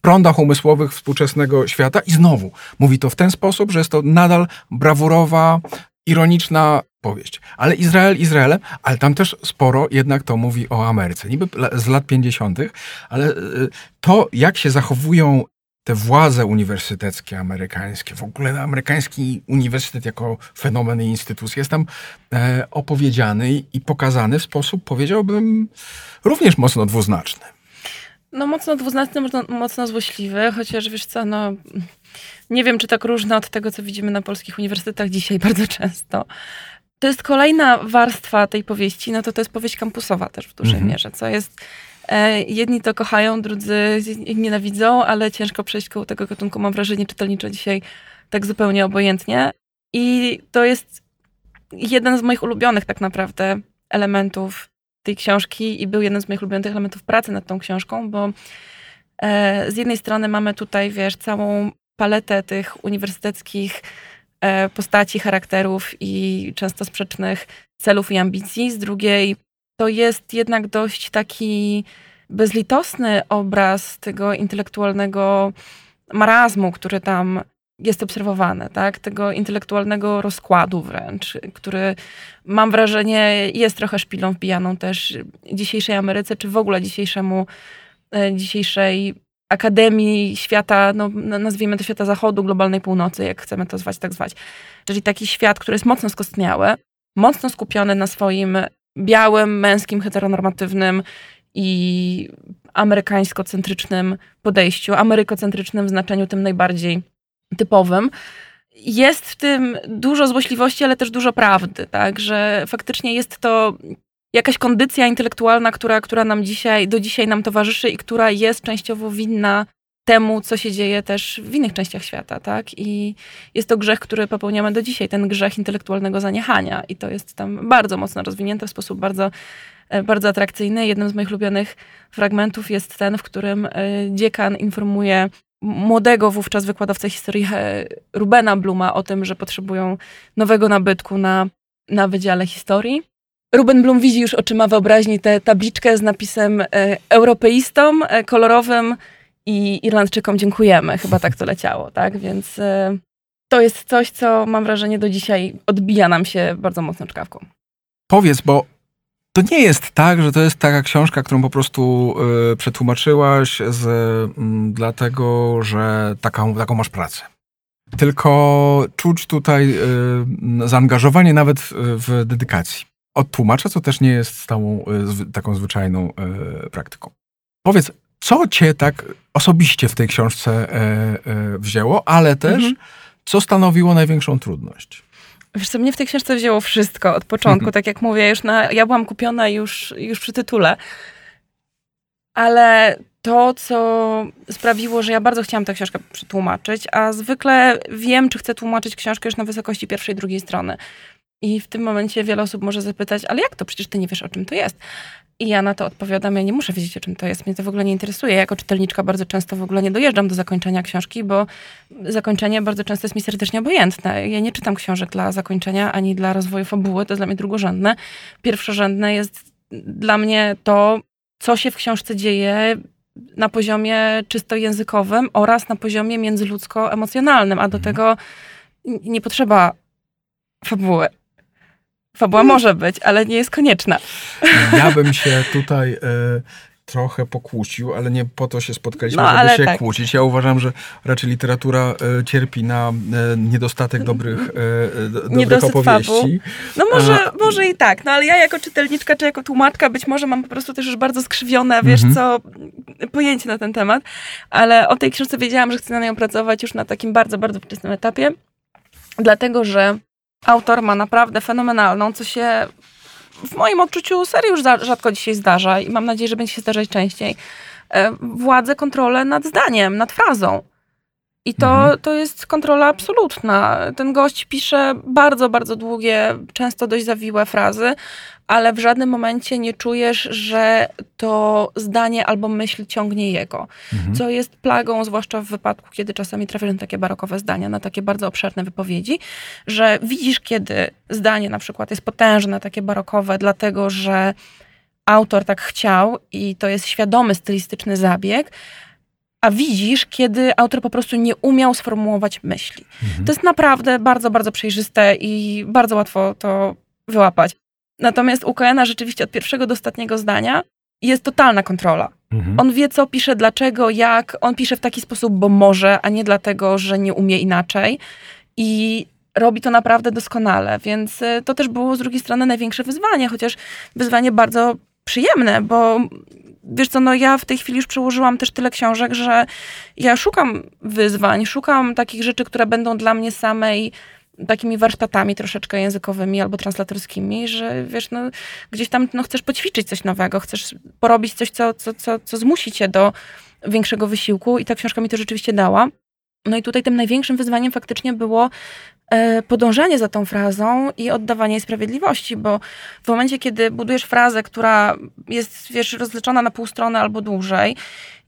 prądach 0.00 0.38
umysłowych 0.38 0.92
współczesnego 0.92 1.68
świata 1.68 2.00
i 2.00 2.10
znowu 2.10 2.52
mówi 2.78 2.98
to 2.98 3.10
w 3.10 3.16
ten 3.16 3.30
sposób, 3.30 3.70
że 3.70 3.78
jest 3.78 3.90
to 3.90 4.02
nadal 4.04 4.46
brawurowa, 4.70 5.60
ironiczna 6.06 6.82
powieść. 7.02 7.40
Ale 7.56 7.74
Izrael 7.74 8.16
Izraelem, 8.16 8.58
ale 8.82 8.98
tam 8.98 9.14
też 9.14 9.36
sporo 9.44 9.88
jednak 9.90 10.22
to 10.22 10.36
mówi 10.36 10.68
o 10.68 10.88
Ameryce. 10.88 11.28
Niby 11.28 11.48
z 11.72 11.86
lat 11.86 12.06
50., 12.06 12.58
ale 13.08 13.30
y, 13.30 13.68
to, 14.00 14.28
jak 14.32 14.56
się 14.56 14.70
zachowują 14.70 15.44
te 15.84 15.94
władze 15.94 16.46
uniwersyteckie 16.46 17.38
amerykańskie, 17.38 18.14
w 18.14 18.22
ogóle 18.22 18.60
amerykański 18.60 19.42
uniwersytet 19.46 20.04
jako 20.04 20.38
fenomen 20.58 21.02
i 21.02 21.06
instytucja 21.06 21.60
jest 21.60 21.70
tam 21.70 21.86
e, 22.32 22.66
opowiedziany 22.70 23.62
i 23.72 23.80
pokazany 23.80 24.38
w 24.38 24.42
sposób, 24.42 24.84
powiedziałbym, 24.84 25.68
również 26.24 26.58
mocno 26.58 26.86
dwuznaczny. 26.86 27.44
No 28.32 28.46
mocno 28.46 28.76
dwuznaczny, 28.76 29.20
mocno, 29.48 29.86
złośliwy, 29.86 30.52
chociaż 30.52 30.88
wiesz 30.88 31.06
co, 31.06 31.24
no 31.24 31.52
nie 32.50 32.64
wiem, 32.64 32.78
czy 32.78 32.86
tak 32.86 33.04
różne 33.04 33.36
od 33.36 33.50
tego, 33.50 33.70
co 33.70 33.82
widzimy 33.82 34.10
na 34.10 34.22
polskich 34.22 34.58
uniwersytetach 34.58 35.08
dzisiaj 35.08 35.38
bardzo 35.38 35.66
często. 35.78 36.24
To 37.02 37.06
jest 37.06 37.22
kolejna 37.22 37.78
warstwa 37.78 38.46
tej 38.46 38.64
powieści, 38.64 39.12
no 39.12 39.22
to 39.22 39.32
to 39.32 39.40
jest 39.40 39.50
powieść 39.50 39.76
kampusowa 39.76 40.28
też 40.28 40.46
w 40.46 40.54
dużej 40.54 40.74
mhm. 40.74 40.90
mierze, 40.90 41.10
co 41.10 41.26
jest 41.26 41.60
e, 42.08 42.42
jedni 42.42 42.80
to 42.80 42.94
kochają, 42.94 43.42
drudzy 43.42 44.02
nienawidzą, 44.34 45.04
ale 45.04 45.30
ciężko 45.30 45.64
przejść 45.64 45.88
koło 45.88 46.06
tego 46.06 46.26
gatunku, 46.26 46.58
mam 46.58 46.72
wrażenie, 46.72 47.06
czytelniczo 47.06 47.50
dzisiaj 47.50 47.82
tak 48.30 48.46
zupełnie 48.46 48.84
obojętnie. 48.84 49.50
I 49.92 50.38
to 50.50 50.64
jest 50.64 51.02
jeden 51.72 52.18
z 52.18 52.22
moich 52.22 52.42
ulubionych 52.42 52.84
tak 52.84 53.00
naprawdę 53.00 53.60
elementów 53.90 54.68
tej 55.02 55.16
książki 55.16 55.82
i 55.82 55.86
był 55.86 56.02
jeden 56.02 56.20
z 56.20 56.28
moich 56.28 56.42
ulubionych 56.42 56.72
elementów 56.72 57.02
pracy 57.02 57.32
nad 57.32 57.46
tą 57.46 57.58
książką, 57.58 58.10
bo 58.10 58.30
e, 59.22 59.70
z 59.72 59.76
jednej 59.76 59.96
strony 59.96 60.28
mamy 60.28 60.54
tutaj, 60.54 60.90
wiesz, 60.90 61.16
całą 61.16 61.70
paletę 61.96 62.42
tych 62.42 62.84
uniwersyteckich 62.84 63.82
postaci, 64.74 65.18
charakterów 65.18 65.94
i 66.00 66.52
często 66.56 66.84
sprzecznych 66.84 67.46
celów 67.78 68.12
i 68.12 68.18
ambicji. 68.18 68.70
Z 68.70 68.78
drugiej 68.78 69.36
to 69.76 69.88
jest 69.88 70.34
jednak 70.34 70.66
dość 70.66 71.10
taki 71.10 71.84
bezlitosny 72.30 73.22
obraz 73.28 73.98
tego 73.98 74.34
intelektualnego 74.34 75.52
marazmu, 76.12 76.72
który 76.72 77.00
tam 77.00 77.40
jest 77.78 78.02
obserwowany, 78.02 78.68
tak? 78.72 78.98
tego 78.98 79.32
intelektualnego 79.32 80.22
rozkładu 80.22 80.80
wręcz, 80.80 81.38
który 81.54 81.94
mam 82.44 82.70
wrażenie 82.70 83.50
jest 83.54 83.76
trochę 83.76 83.98
szpilą 83.98 84.32
wbijaną 84.32 84.76
też 84.76 85.18
dzisiejszej 85.52 85.96
Ameryce, 85.96 86.36
czy 86.36 86.48
w 86.48 86.56
ogóle 86.56 86.82
dzisiejszemu, 86.82 87.46
e, 88.14 88.36
dzisiejszej 88.36 89.14
Akademii 89.52 90.36
Świata, 90.36 90.92
no, 90.94 91.08
nazwijmy 91.38 91.76
to 91.76 91.84
świata 91.84 92.04
zachodu, 92.04 92.44
globalnej 92.44 92.80
północy, 92.80 93.24
jak 93.24 93.42
chcemy 93.42 93.66
to 93.66 93.78
zwać, 93.78 93.98
tak 93.98 94.12
zwać. 94.12 94.32
Czyli 94.84 95.02
taki 95.02 95.26
świat, 95.26 95.58
który 95.58 95.74
jest 95.74 95.84
mocno 95.84 96.08
skostniały, 96.08 96.74
mocno 97.16 97.50
skupiony 97.50 97.94
na 97.94 98.06
swoim 98.06 98.58
białym, 98.98 99.60
męskim, 99.60 100.00
heteronormatywnym 100.00 101.02
i 101.54 102.28
amerykańsko-centrycznym 102.74 104.16
podejściu, 104.42 104.94
amerykocentrycznym 104.94 105.86
w 105.86 105.88
znaczeniu 105.88 106.26
tym 106.26 106.42
najbardziej 106.42 107.02
typowym. 107.58 108.10
Jest 108.76 109.30
w 109.30 109.36
tym 109.36 109.78
dużo 109.88 110.26
złośliwości, 110.26 110.84
ale 110.84 110.96
też 110.96 111.10
dużo 111.10 111.32
prawdy, 111.32 111.86
tak, 111.86 112.18
że 112.18 112.64
faktycznie 112.66 113.14
jest 113.14 113.38
to 113.38 113.76
jakaś 114.32 114.58
kondycja 114.58 115.06
intelektualna, 115.06 115.72
która, 115.72 116.00
która 116.00 116.24
nam 116.24 116.44
dzisiaj, 116.44 116.88
do 116.88 117.00
dzisiaj 117.00 117.28
nam 117.28 117.42
towarzyszy 117.42 117.88
i 117.88 117.96
która 117.96 118.30
jest 118.30 118.62
częściowo 118.62 119.10
winna 119.10 119.66
temu, 120.04 120.40
co 120.40 120.56
się 120.56 120.72
dzieje 120.72 121.02
też 121.02 121.40
w 121.44 121.54
innych 121.54 121.72
częściach 121.72 122.04
świata, 122.04 122.40
tak? 122.40 122.78
I 122.78 123.14
jest 123.54 123.68
to 123.68 123.76
grzech, 123.76 124.00
który 124.00 124.26
popełniamy 124.26 124.72
do 124.72 124.82
dzisiaj, 124.82 125.08
ten 125.08 125.28
grzech 125.28 125.58
intelektualnego 125.58 126.20
zaniechania. 126.20 126.82
I 126.88 126.96
to 126.96 127.10
jest 127.10 127.34
tam 127.34 127.68
bardzo 127.68 127.96
mocno 127.96 128.22
rozwinięte 128.22 128.66
w 128.66 128.70
sposób 128.70 129.00
bardzo, 129.00 129.30
e, 129.88 130.02
bardzo 130.02 130.28
atrakcyjny. 130.28 130.86
Jednym 130.86 131.08
z 131.08 131.14
moich 131.14 131.28
ulubionych 131.28 131.76
fragmentów 132.10 132.70
jest 132.70 132.98
ten, 132.98 133.18
w 133.18 133.22
którym 133.22 133.66
e, 133.66 133.70
dziekan 134.10 134.56
informuje 134.56 135.30
młodego 135.62 136.30
wówczas 136.30 136.64
wykładowcę 136.64 137.10
historii 137.10 137.46
e, 137.52 137.86
Rubena 138.12 138.56
Bluma 138.56 138.94
o 138.94 139.02
tym, 139.02 139.24
że 139.24 139.36
potrzebują 139.36 139.98
nowego 140.36 140.68
nabytku 140.68 141.18
na, 141.18 141.46
na 141.88 142.08
Wydziale 142.08 142.46
Historii. 142.46 143.11
Ruben 143.54 143.82
Blum 143.82 144.00
widzi 144.00 144.20
już 144.20 144.34
oczyma 144.34 144.68
wyobraźni 144.68 145.20
tę 145.20 145.40
tabliczkę 145.40 145.96
z 145.96 146.02
napisem 146.02 146.60
e, 146.60 146.66
europeistom, 147.08 148.02
e, 148.08 148.24
kolorowym 148.24 148.96
i 149.46 149.86
Irlandczykom 149.86 150.38
dziękujemy. 150.38 150.98
Chyba 150.98 151.18
tak 151.18 151.36
to 151.36 151.44
leciało, 151.44 151.90
tak? 151.90 152.18
Więc 152.18 152.58
e, 152.58 152.98
to 153.48 153.60
jest 153.60 153.84
coś, 153.84 154.10
co 154.10 154.46
mam 154.46 154.64
wrażenie 154.64 154.98
do 154.98 155.08
dzisiaj 155.08 155.54
odbija 155.66 156.08
nam 156.08 156.24
się 156.24 156.54
bardzo 156.58 156.82
mocno 156.82 157.06
czkawką. 157.06 157.44
Powiedz, 158.10 158.40
bo 158.40 158.64
to 159.32 159.42
nie 159.50 159.60
jest 159.60 159.90
tak, 159.90 160.22
że 160.22 160.32
to 160.32 160.40
jest 160.40 160.56
taka 160.56 160.82
książka, 160.82 161.22
którą 161.22 161.42
po 161.42 161.50
prostu 161.50 162.14
y, 162.52 162.56
przetłumaczyłaś 162.56 163.62
z, 163.68 163.86
y, 163.86 164.32
dlatego, 164.72 165.58
że 165.62 166.14
taką, 166.20 166.54
taką 166.54 166.74
masz 166.74 166.88
pracę. 166.88 167.22
Tylko 167.98 168.84
czuć 168.96 169.26
tutaj 169.26 169.74
y, 170.64 170.68
zaangażowanie 170.68 171.34
nawet 171.34 171.60
w, 171.60 171.72
w 171.74 172.24
dedykacji. 172.24 172.91
Od 173.14 173.30
tłumacza, 173.30 173.68
co 173.68 173.80
też 173.80 174.00
nie 174.00 174.10
jest 174.10 174.38
stałą, 174.38 174.84
y, 175.22 175.32
taką 175.32 175.54
zwyczajną 175.54 176.12
y, 176.66 176.70
praktyką. 176.70 177.10
Powiedz, 177.62 177.90
co 178.20 178.48
cię 178.48 178.74
tak 178.74 179.04
osobiście 179.34 179.88
w 179.88 179.94
tej 179.94 180.08
książce 180.08 180.68
y, 181.54 181.58
wzięło, 181.58 182.08
ale 182.08 182.36
też 182.36 182.54
mhm. 182.54 182.74
co 183.24 183.40
stanowiło 183.40 183.94
największą 183.94 184.38
trudność? 184.38 185.02
Wiesz 185.54 185.68
co, 185.68 185.78
mnie 185.78 185.92
w 185.92 185.96
tej 185.96 186.06
książce 186.06 186.36
wzięło 186.36 186.60
wszystko 186.60 187.14
od 187.14 187.24
początku. 187.24 187.66
Mhm. 187.66 187.72
Tak 187.72 187.86
jak 187.86 188.02
mówię, 188.02 188.28
już 188.28 188.42
na, 188.42 188.72
ja 188.72 188.86
byłam 188.86 189.04
kupiona 189.04 189.48
już, 189.48 189.94
już 189.96 190.20
przy 190.20 190.32
tytule. 190.32 190.76
Ale 192.34 192.96
to, 193.22 193.54
co 193.54 194.26
sprawiło, 194.50 195.02
że 195.02 195.12
ja 195.12 195.20
bardzo 195.20 195.42
chciałam 195.42 195.64
tę 195.64 195.74
książkę 195.74 195.98
przetłumaczyć, 196.12 196.84
a 196.92 197.12
zwykle 197.12 197.78
wiem, 197.90 198.28
czy 198.28 198.38
chcę 198.38 198.54
tłumaczyć 198.54 198.96
książkę 198.96 199.28
już 199.28 199.36
na 199.36 199.44
wysokości 199.44 199.86
pierwszej, 199.86 200.14
drugiej 200.14 200.40
strony. 200.40 200.76
I 201.42 201.60
w 201.60 201.68
tym 201.68 201.82
momencie 201.82 202.24
wiele 202.24 202.42
osób 202.42 202.62
może 202.62 202.82
zapytać, 202.82 203.24
ale 203.24 203.42
jak 203.42 203.56
to? 203.56 203.64
Przecież 203.64 203.86
ty 203.86 203.98
nie 203.98 204.06
wiesz, 204.06 204.22
o 204.22 204.28
czym 204.28 204.44
to 204.44 204.54
jest. 204.54 204.76
I 205.38 205.48
ja 205.48 205.62
na 205.62 205.74
to 205.74 205.86
odpowiadam, 205.86 206.36
ja 206.36 206.42
nie 206.42 206.52
muszę 206.52 206.72
wiedzieć, 206.72 206.96
o 206.96 207.00
czym 207.00 207.16
to 207.16 207.26
jest. 207.26 207.46
Mnie 207.46 207.54
to 207.54 207.62
w 207.62 207.68
ogóle 207.68 207.84
nie 207.84 207.92
interesuje. 207.92 208.32
Ja 208.32 208.40
jako 208.40 208.56
czytelniczka 208.56 209.02
bardzo 209.02 209.26
często 209.26 209.56
w 209.56 209.62
ogóle 209.62 209.82
nie 209.82 209.90
dojeżdżam 209.90 210.28
do 210.28 210.34
zakończenia 210.34 210.82
książki, 210.82 211.24
bo 211.24 211.46
zakończenie 212.08 212.62
bardzo 212.62 212.84
często 212.84 213.06
jest 213.06 213.14
mi 213.14 213.20
serdecznie 213.22 213.58
obojętne. 213.58 214.28
Ja 214.28 214.40
nie 214.40 214.52
czytam 214.52 214.74
książek 214.74 215.10
dla 215.10 215.32
zakończenia, 215.32 215.92
ani 215.92 216.14
dla 216.14 216.32
rozwoju 216.32 216.64
fabuły. 216.64 217.06
To 217.06 217.12
jest 217.12 217.18
dla 217.18 217.26
mnie 217.26 217.36
drugorzędne. 217.36 217.96
Pierwszorzędne 218.42 219.14
jest 219.14 219.52
dla 219.86 220.18
mnie 220.18 220.56
to, 220.64 221.00
co 221.38 221.56
się 221.56 221.70
w 221.70 221.76
książce 221.76 222.16
dzieje 222.16 222.76
na 223.36 223.48
poziomie 223.48 224.22
czysto 224.28 224.56
językowym 224.56 225.28
oraz 225.32 225.68
na 225.68 225.76
poziomie 225.76 226.18
międzyludzko-emocjonalnym, 226.18 227.58
a 227.58 227.68
do 227.68 227.78
mhm. 227.78 227.82
tego 227.82 228.16
nie 228.84 229.20
potrzeba 229.20 229.72
fabuły. 230.64 231.08
Fabuła 232.16 232.44
może 232.44 232.74
być, 232.74 232.96
ale 232.98 233.26
nie 233.26 233.36
jest 233.36 233.50
konieczna. 233.50 233.98
Ja 234.78 234.90
bym 234.90 235.14
się 235.14 235.44
tutaj... 235.52 235.92
Y 235.92 236.42
trochę 236.84 237.26
pokłócił, 237.26 237.94
ale 237.94 238.10
nie 238.10 238.24
po 238.24 238.48
to 238.48 238.60
się 238.60 238.74
spotkaliśmy, 238.74 239.22
no, 239.22 239.38
żeby 239.38 239.56
się 239.56 239.64
tak. 239.64 239.78
kłócić. 239.78 240.14
Ja 240.14 240.22
uważam, 240.22 240.60
że 240.60 240.72
raczej 241.04 241.30
literatura 241.30 241.94
e, 242.20 242.24
cierpi 242.24 242.64
na 242.64 242.88
e, 242.88 243.36
niedostatek 243.36 244.02
dobrych, 244.02 244.50
dobrych 245.30 245.64
opowieści. 245.64 246.40
No 246.76 246.84
może, 246.92 247.14
A... 247.14 247.32
może 247.40 247.66
i 247.66 247.76
tak, 247.76 248.04
no 248.04 248.10
ale 248.10 248.26
ja 248.26 248.36
jako 248.36 248.58
czytelniczka 248.58 249.16
czy 249.16 249.24
jako 249.24 249.42
tłumaczka 249.42 249.90
być 249.90 250.06
może 250.06 250.26
mam 250.26 250.42
po 250.42 250.48
prostu 250.48 250.74
też 250.74 250.86
już 250.86 250.96
bardzo 250.96 251.22
skrzywione, 251.22 251.80
wiesz 251.82 252.04
mhm. 252.04 252.14
co, 252.14 252.48
pojęcie 253.08 253.48
na 253.48 253.58
ten 253.58 253.72
temat, 253.72 254.02
ale 254.50 254.88
o 254.88 254.96
tej 254.96 255.10
książce 255.10 255.38
wiedziałam, 255.38 255.72
że 255.72 255.78
chcę 255.78 255.94
na 255.94 256.06
nią 256.06 256.16
pracować 256.16 256.62
już 256.62 256.74
na 256.74 256.84
takim 256.84 257.12
bardzo, 257.12 257.38
bardzo 257.38 257.60
wczesnym 257.60 257.92
etapie, 257.92 258.30
dlatego, 259.18 259.64
że 259.64 259.98
autor 260.46 260.82
ma 260.82 260.94
naprawdę 260.94 261.40
fenomenalną, 261.40 262.12
co 262.12 262.24
się 262.24 262.66
w 263.44 263.56
moim 263.56 263.80
odczuciu 263.80 264.26
serio 264.26 264.50
już 264.50 264.62
rzadko 264.62 265.12
dzisiaj 265.12 265.34
zdarza 265.34 265.80
i 265.80 265.90
mam 265.90 266.04
nadzieję, 266.04 266.28
że 266.28 266.36
będzie 266.36 266.52
się 266.52 266.60
zdarzać 266.60 266.88
częściej, 266.88 267.36
e, 267.90 268.12
władzę, 268.20 268.74
kontrolę 268.74 269.24
nad 269.24 269.44
zdaniem, 269.44 269.96
nad 269.96 270.12
frazą. 270.12 270.62
I 271.44 271.54
to, 271.54 271.66
Mhm. 271.74 271.98
to 271.98 272.12
jest 272.14 272.46
kontrola 272.46 272.86
absolutna. 272.86 273.78
Ten 273.96 274.12
gość 274.12 274.44
pisze, 274.44 274.94
bardzo, 275.04 275.48
bardzo 275.48 275.76
długie, 275.76 276.34
często 276.52 276.86
dość 276.86 277.04
zawiłe 277.04 277.46
frazy, 277.46 277.94
ale 278.46 278.72
w 278.72 278.78
żadnym 278.78 279.08
momencie 279.08 279.58
nie 279.58 279.74
czujesz, 279.74 280.22
że 280.22 280.88
to 281.16 281.70
zdanie 281.76 282.26
albo 282.26 282.48
myśl 282.48 282.86
ciągnie 282.86 283.32
jego. 283.32 283.68
Mhm. 283.92 284.14
Co 284.14 284.30
jest 284.30 284.56
plagą, 284.56 285.04
zwłaszcza 285.04 285.40
w 285.40 285.44
wypadku, 285.44 285.88
kiedy 285.92 286.14
czasami 286.14 286.46
trafiasz 286.46 286.72
na 286.72 286.78
takie 286.78 286.98
barokowe 286.98 287.38
zdania, 287.38 287.68
na 287.68 287.80
takie 287.80 288.02
bardzo 288.02 288.26
obszerne 288.26 288.64
wypowiedzi, 288.64 289.18
że 289.66 289.98
widzisz, 290.02 290.40
kiedy 290.40 290.90
zdanie 291.10 291.50
na 291.50 291.58
przykład 291.58 291.90
jest 291.90 292.02
potężne, 292.02 292.60
takie 292.60 292.82
barokowe, 292.82 293.38
dlatego 293.38 293.90
że 293.90 294.34
autor 295.06 295.44
tak 295.44 295.60
chciał 295.60 296.18
i 296.32 296.56
to 296.56 296.68
jest 296.68 296.86
świadomy 296.86 297.34
stylistyczny 297.34 297.96
zabieg, 297.96 298.50
a 299.42 299.50
widzisz, 299.50 300.06
kiedy 300.06 300.52
autor 300.56 300.80
po 300.80 300.90
prostu 300.90 301.16
nie 301.16 301.36
umiał 301.36 301.74
sformułować 301.74 302.42
myśli. 302.42 302.84
Mhm. 303.02 303.24
To 303.24 303.32
jest 303.32 303.42
naprawdę 303.42 303.98
bardzo, 303.98 304.30
bardzo 304.30 304.52
przejrzyste 304.52 305.14
i 305.14 305.64
bardzo 305.68 305.96
łatwo 305.96 306.34
to 306.38 306.76
wyłapać. 307.08 307.56
Natomiast 307.98 308.44
u 308.44 308.54
Coena 308.54 308.84
rzeczywiście 308.84 309.24
od 309.24 309.30
pierwszego 309.30 309.66
do 309.66 309.72
ostatniego 309.72 310.18
zdania 310.18 310.62
jest 311.02 311.22
totalna 311.22 311.62
kontrola. 311.62 312.08
Mhm. 312.32 312.60
On 312.60 312.72
wie, 312.72 312.88
co 312.88 313.06
pisze, 313.06 313.36
dlaczego, 313.36 313.90
jak. 313.90 314.36
On 314.40 314.54
pisze 314.54 314.76
w 314.76 314.80
taki 314.80 315.00
sposób, 315.00 315.32
bo 315.32 315.48
może, 315.48 316.00
a 316.02 316.08
nie 316.08 316.24
dlatego, 316.24 316.78
że 316.78 316.98
nie 316.98 317.14
umie 317.14 317.38
inaczej. 317.38 317.98
I 318.56 319.06
robi 319.36 319.60
to 319.60 319.70
naprawdę 319.70 320.12
doskonale, 320.12 320.78
więc 320.78 321.22
y, 321.22 321.42
to 321.44 321.54
też 321.54 321.68
było 321.68 321.96
z 321.96 321.98
drugiej 321.98 322.20
strony 322.20 322.46
największe 322.46 322.82
wyzwanie, 322.82 323.28
chociaż 323.28 323.56
wyzwanie 323.96 324.32
bardzo 324.32 324.74
przyjemne, 325.04 325.62
bo 325.62 326.00
wiesz 326.64 326.88
co, 326.88 327.00
no 327.00 327.14
ja 327.14 327.38
w 327.38 327.44
tej 327.44 327.58
chwili 327.58 327.76
już 327.76 327.86
przełożyłam 327.86 328.38
też 328.38 328.50
tyle 328.50 328.70
książek, 328.70 329.14
że 329.14 329.46
ja 329.96 330.16
szukam 330.16 330.62
wyzwań, 330.82 331.46
szukam 331.46 331.94
takich 331.94 332.22
rzeczy, 332.22 332.44
które 332.44 332.66
będą 332.66 332.96
dla 332.96 333.14
mnie 333.14 333.32
samej 333.32 333.92
takimi 334.48 334.78
warsztatami 334.78 335.34
troszeczkę 335.34 335.80
językowymi 335.80 336.40
albo 336.40 336.56
translatorskimi, 336.56 337.48
że 337.48 337.84
wiesz, 337.84 338.10
no 338.10 338.20
gdzieś 338.70 338.88
tam 338.88 339.08
no, 339.14 339.22
chcesz 339.22 339.42
poćwiczyć 339.42 339.88
coś 339.88 340.04
nowego, 340.04 340.40
chcesz 340.40 340.74
porobić 341.00 341.34
coś, 341.34 341.50
co, 341.50 341.74
co, 341.74 341.94
co, 341.94 342.18
co 342.18 342.36
zmusi 342.36 342.72
cię 342.72 342.88
do 342.88 343.12
większego 343.68 344.06
wysiłku 344.06 344.58
i 344.58 344.64
ta 344.64 344.74
książka 344.74 345.00
mi 345.00 345.08
to 345.08 345.16
rzeczywiście 345.16 345.52
dała. 345.52 345.88
No 346.46 346.56
i 346.56 346.62
tutaj 346.62 346.82
tym 346.82 346.96
największym 346.96 347.36
wyzwaniem 347.36 347.72
faktycznie 347.72 348.12
było 348.12 348.50
e, 349.10 349.42
podążanie 349.42 349.98
za 349.98 350.08
tą 350.08 350.24
frazą 350.24 350.90
i 350.96 351.10
oddawanie 351.10 351.54
jej 351.54 351.60
sprawiedliwości, 351.60 352.36
bo 352.36 352.60
w 353.02 353.08
momencie, 353.08 353.38
kiedy 353.38 353.70
budujesz 353.70 354.04
frazę, 354.04 354.42
która 354.42 354.96
jest, 355.28 355.72
wiesz, 355.72 355.92
rozleczona 355.92 356.42
na 356.42 356.50
pół 356.50 356.66
strony 356.66 356.98
albo 356.98 357.20
dłużej 357.20 357.76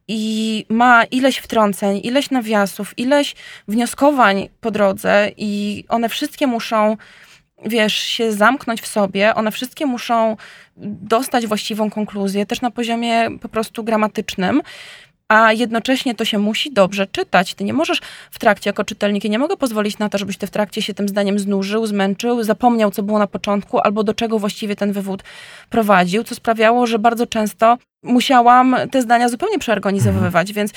i 0.08 0.64
ma 0.68 1.04
ileś 1.04 1.36
wtrąceń, 1.36 2.00
ileś 2.04 2.30
nawiasów, 2.30 2.98
ileś 2.98 3.34
wnioskowań 3.68 4.48
po 4.60 4.70
drodze 4.70 5.30
i 5.36 5.84
one 5.88 6.08
wszystkie 6.08 6.46
muszą, 6.46 6.96
wiesz, 7.66 7.98
się 7.98 8.32
zamknąć 8.32 8.82
w 8.82 8.86
sobie, 8.86 9.34
one 9.34 9.50
wszystkie 9.50 9.86
muszą 9.86 10.36
dostać 10.76 11.46
właściwą 11.46 11.90
konkluzję, 11.90 12.46
też 12.46 12.60
na 12.60 12.70
poziomie 12.70 13.28
po 13.40 13.48
prostu 13.48 13.84
gramatycznym, 13.84 14.62
a 15.28 15.52
jednocześnie 15.52 16.14
to 16.14 16.24
się 16.24 16.38
musi 16.38 16.72
dobrze 16.72 17.06
czytać. 17.06 17.54
Ty 17.54 17.64
nie 17.64 17.72
możesz 17.72 18.00
w 18.30 18.38
trakcie, 18.38 18.70
jako 18.70 18.84
czytelnik, 18.84 19.24
ja 19.24 19.30
nie 19.30 19.38
mogę 19.38 19.56
pozwolić 19.56 19.98
na 19.98 20.08
to, 20.08 20.18
żebyś 20.18 20.36
ty 20.36 20.46
w 20.46 20.50
trakcie 20.50 20.82
się 20.82 20.94
tym 20.94 21.08
zdaniem 21.08 21.38
znużył, 21.38 21.86
zmęczył, 21.86 22.42
zapomniał, 22.42 22.90
co 22.90 23.02
było 23.02 23.18
na 23.18 23.26
początku, 23.26 23.80
albo 23.80 24.04
do 24.04 24.14
czego 24.14 24.38
właściwie 24.38 24.76
ten 24.76 24.92
wywód 24.92 25.22
prowadził, 25.70 26.24
co 26.24 26.34
sprawiało, 26.34 26.86
że 26.86 26.98
bardzo 26.98 27.26
często 27.26 27.78
musiałam 28.02 28.76
te 28.90 29.02
zdania 29.02 29.28
zupełnie 29.28 29.58
przeorganizowywać, 29.58 30.52
więc 30.52 30.72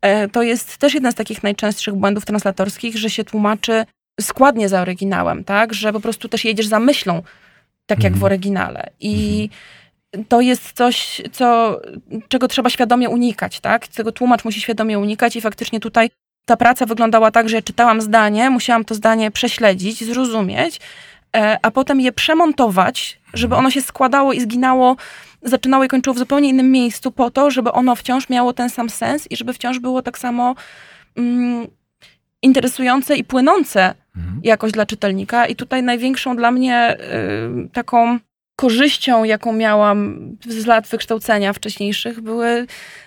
e, 0.00 0.28
to 0.28 0.42
jest 0.42 0.76
też 0.76 0.94
jeden 0.94 1.12
z 1.12 1.14
takich 1.14 1.42
najczęstszych 1.42 1.94
błędów 1.94 2.24
translatorskich, 2.24 2.98
że 2.98 3.10
się 3.10 3.24
tłumaczy 3.24 3.84
składnie 4.20 4.68
za 4.68 4.80
oryginałem, 4.80 5.44
tak? 5.44 5.74
Że 5.74 5.92
po 5.92 6.00
prostu 6.00 6.28
też 6.28 6.44
jedziesz 6.44 6.66
za 6.66 6.78
myślą, 6.78 7.22
tak 7.86 8.04
jak 8.04 8.12
w 8.12 8.16
Mhm. 8.16 8.24
oryginale. 8.24 8.90
I 9.00 9.48
to 10.28 10.40
jest 10.40 10.72
coś, 10.72 11.22
co, 11.32 11.80
czego 12.28 12.48
trzeba 12.48 12.70
świadomie 12.70 13.08
unikać, 13.08 13.60
tak? 13.60 13.88
Tego 13.88 14.12
tłumacz 14.12 14.44
musi 14.44 14.60
świadomie 14.60 14.98
unikać 14.98 15.36
i 15.36 15.40
faktycznie 15.40 15.80
tutaj 15.80 16.10
ta 16.46 16.56
praca 16.56 16.86
wyglądała 16.86 17.30
tak, 17.30 17.48
że 17.48 17.56
ja 17.56 17.62
czytałam 17.62 18.00
zdanie, 18.00 18.50
musiałam 18.50 18.84
to 18.84 18.94
zdanie 18.94 19.30
prześledzić, 19.30 20.04
zrozumieć, 20.04 20.80
e, 21.36 21.58
a 21.62 21.70
potem 21.70 22.00
je 22.00 22.12
przemontować, 22.12 23.20
żeby 23.34 23.54
ono 23.54 23.70
się 23.70 23.82
składało 23.82 24.32
i 24.32 24.40
zginało, 24.40 24.96
zaczynało 25.42 25.84
i 25.84 25.88
kończyło 25.88 26.14
w 26.14 26.18
zupełnie 26.18 26.48
innym 26.48 26.70
miejscu 26.70 27.12
po 27.12 27.30
to, 27.30 27.50
żeby 27.50 27.72
ono 27.72 27.96
wciąż 27.96 28.28
miało 28.28 28.52
ten 28.52 28.70
sam 28.70 28.90
sens 28.90 29.30
i 29.30 29.36
żeby 29.36 29.52
wciąż 29.52 29.78
było 29.78 30.02
tak 30.02 30.18
samo 30.18 30.54
mm, 31.16 31.66
interesujące 32.42 33.16
i 33.16 33.24
płynące 33.24 33.94
Mhm. 34.16 34.40
jakoś 34.44 34.72
dla 34.72 34.86
czytelnika. 34.86 35.46
I 35.46 35.56
tutaj 35.56 35.82
największą 35.82 36.36
dla 36.36 36.50
mnie 36.50 36.96
y, 37.64 37.68
taką 37.72 38.18
korzyścią, 38.62 39.24
jaką 39.24 39.52
miałam 39.52 40.18
z 40.48 40.66
lat 40.66 40.88
wykształcenia 40.88 41.52
wcześniejszych, 41.52 42.20
były 42.20 42.66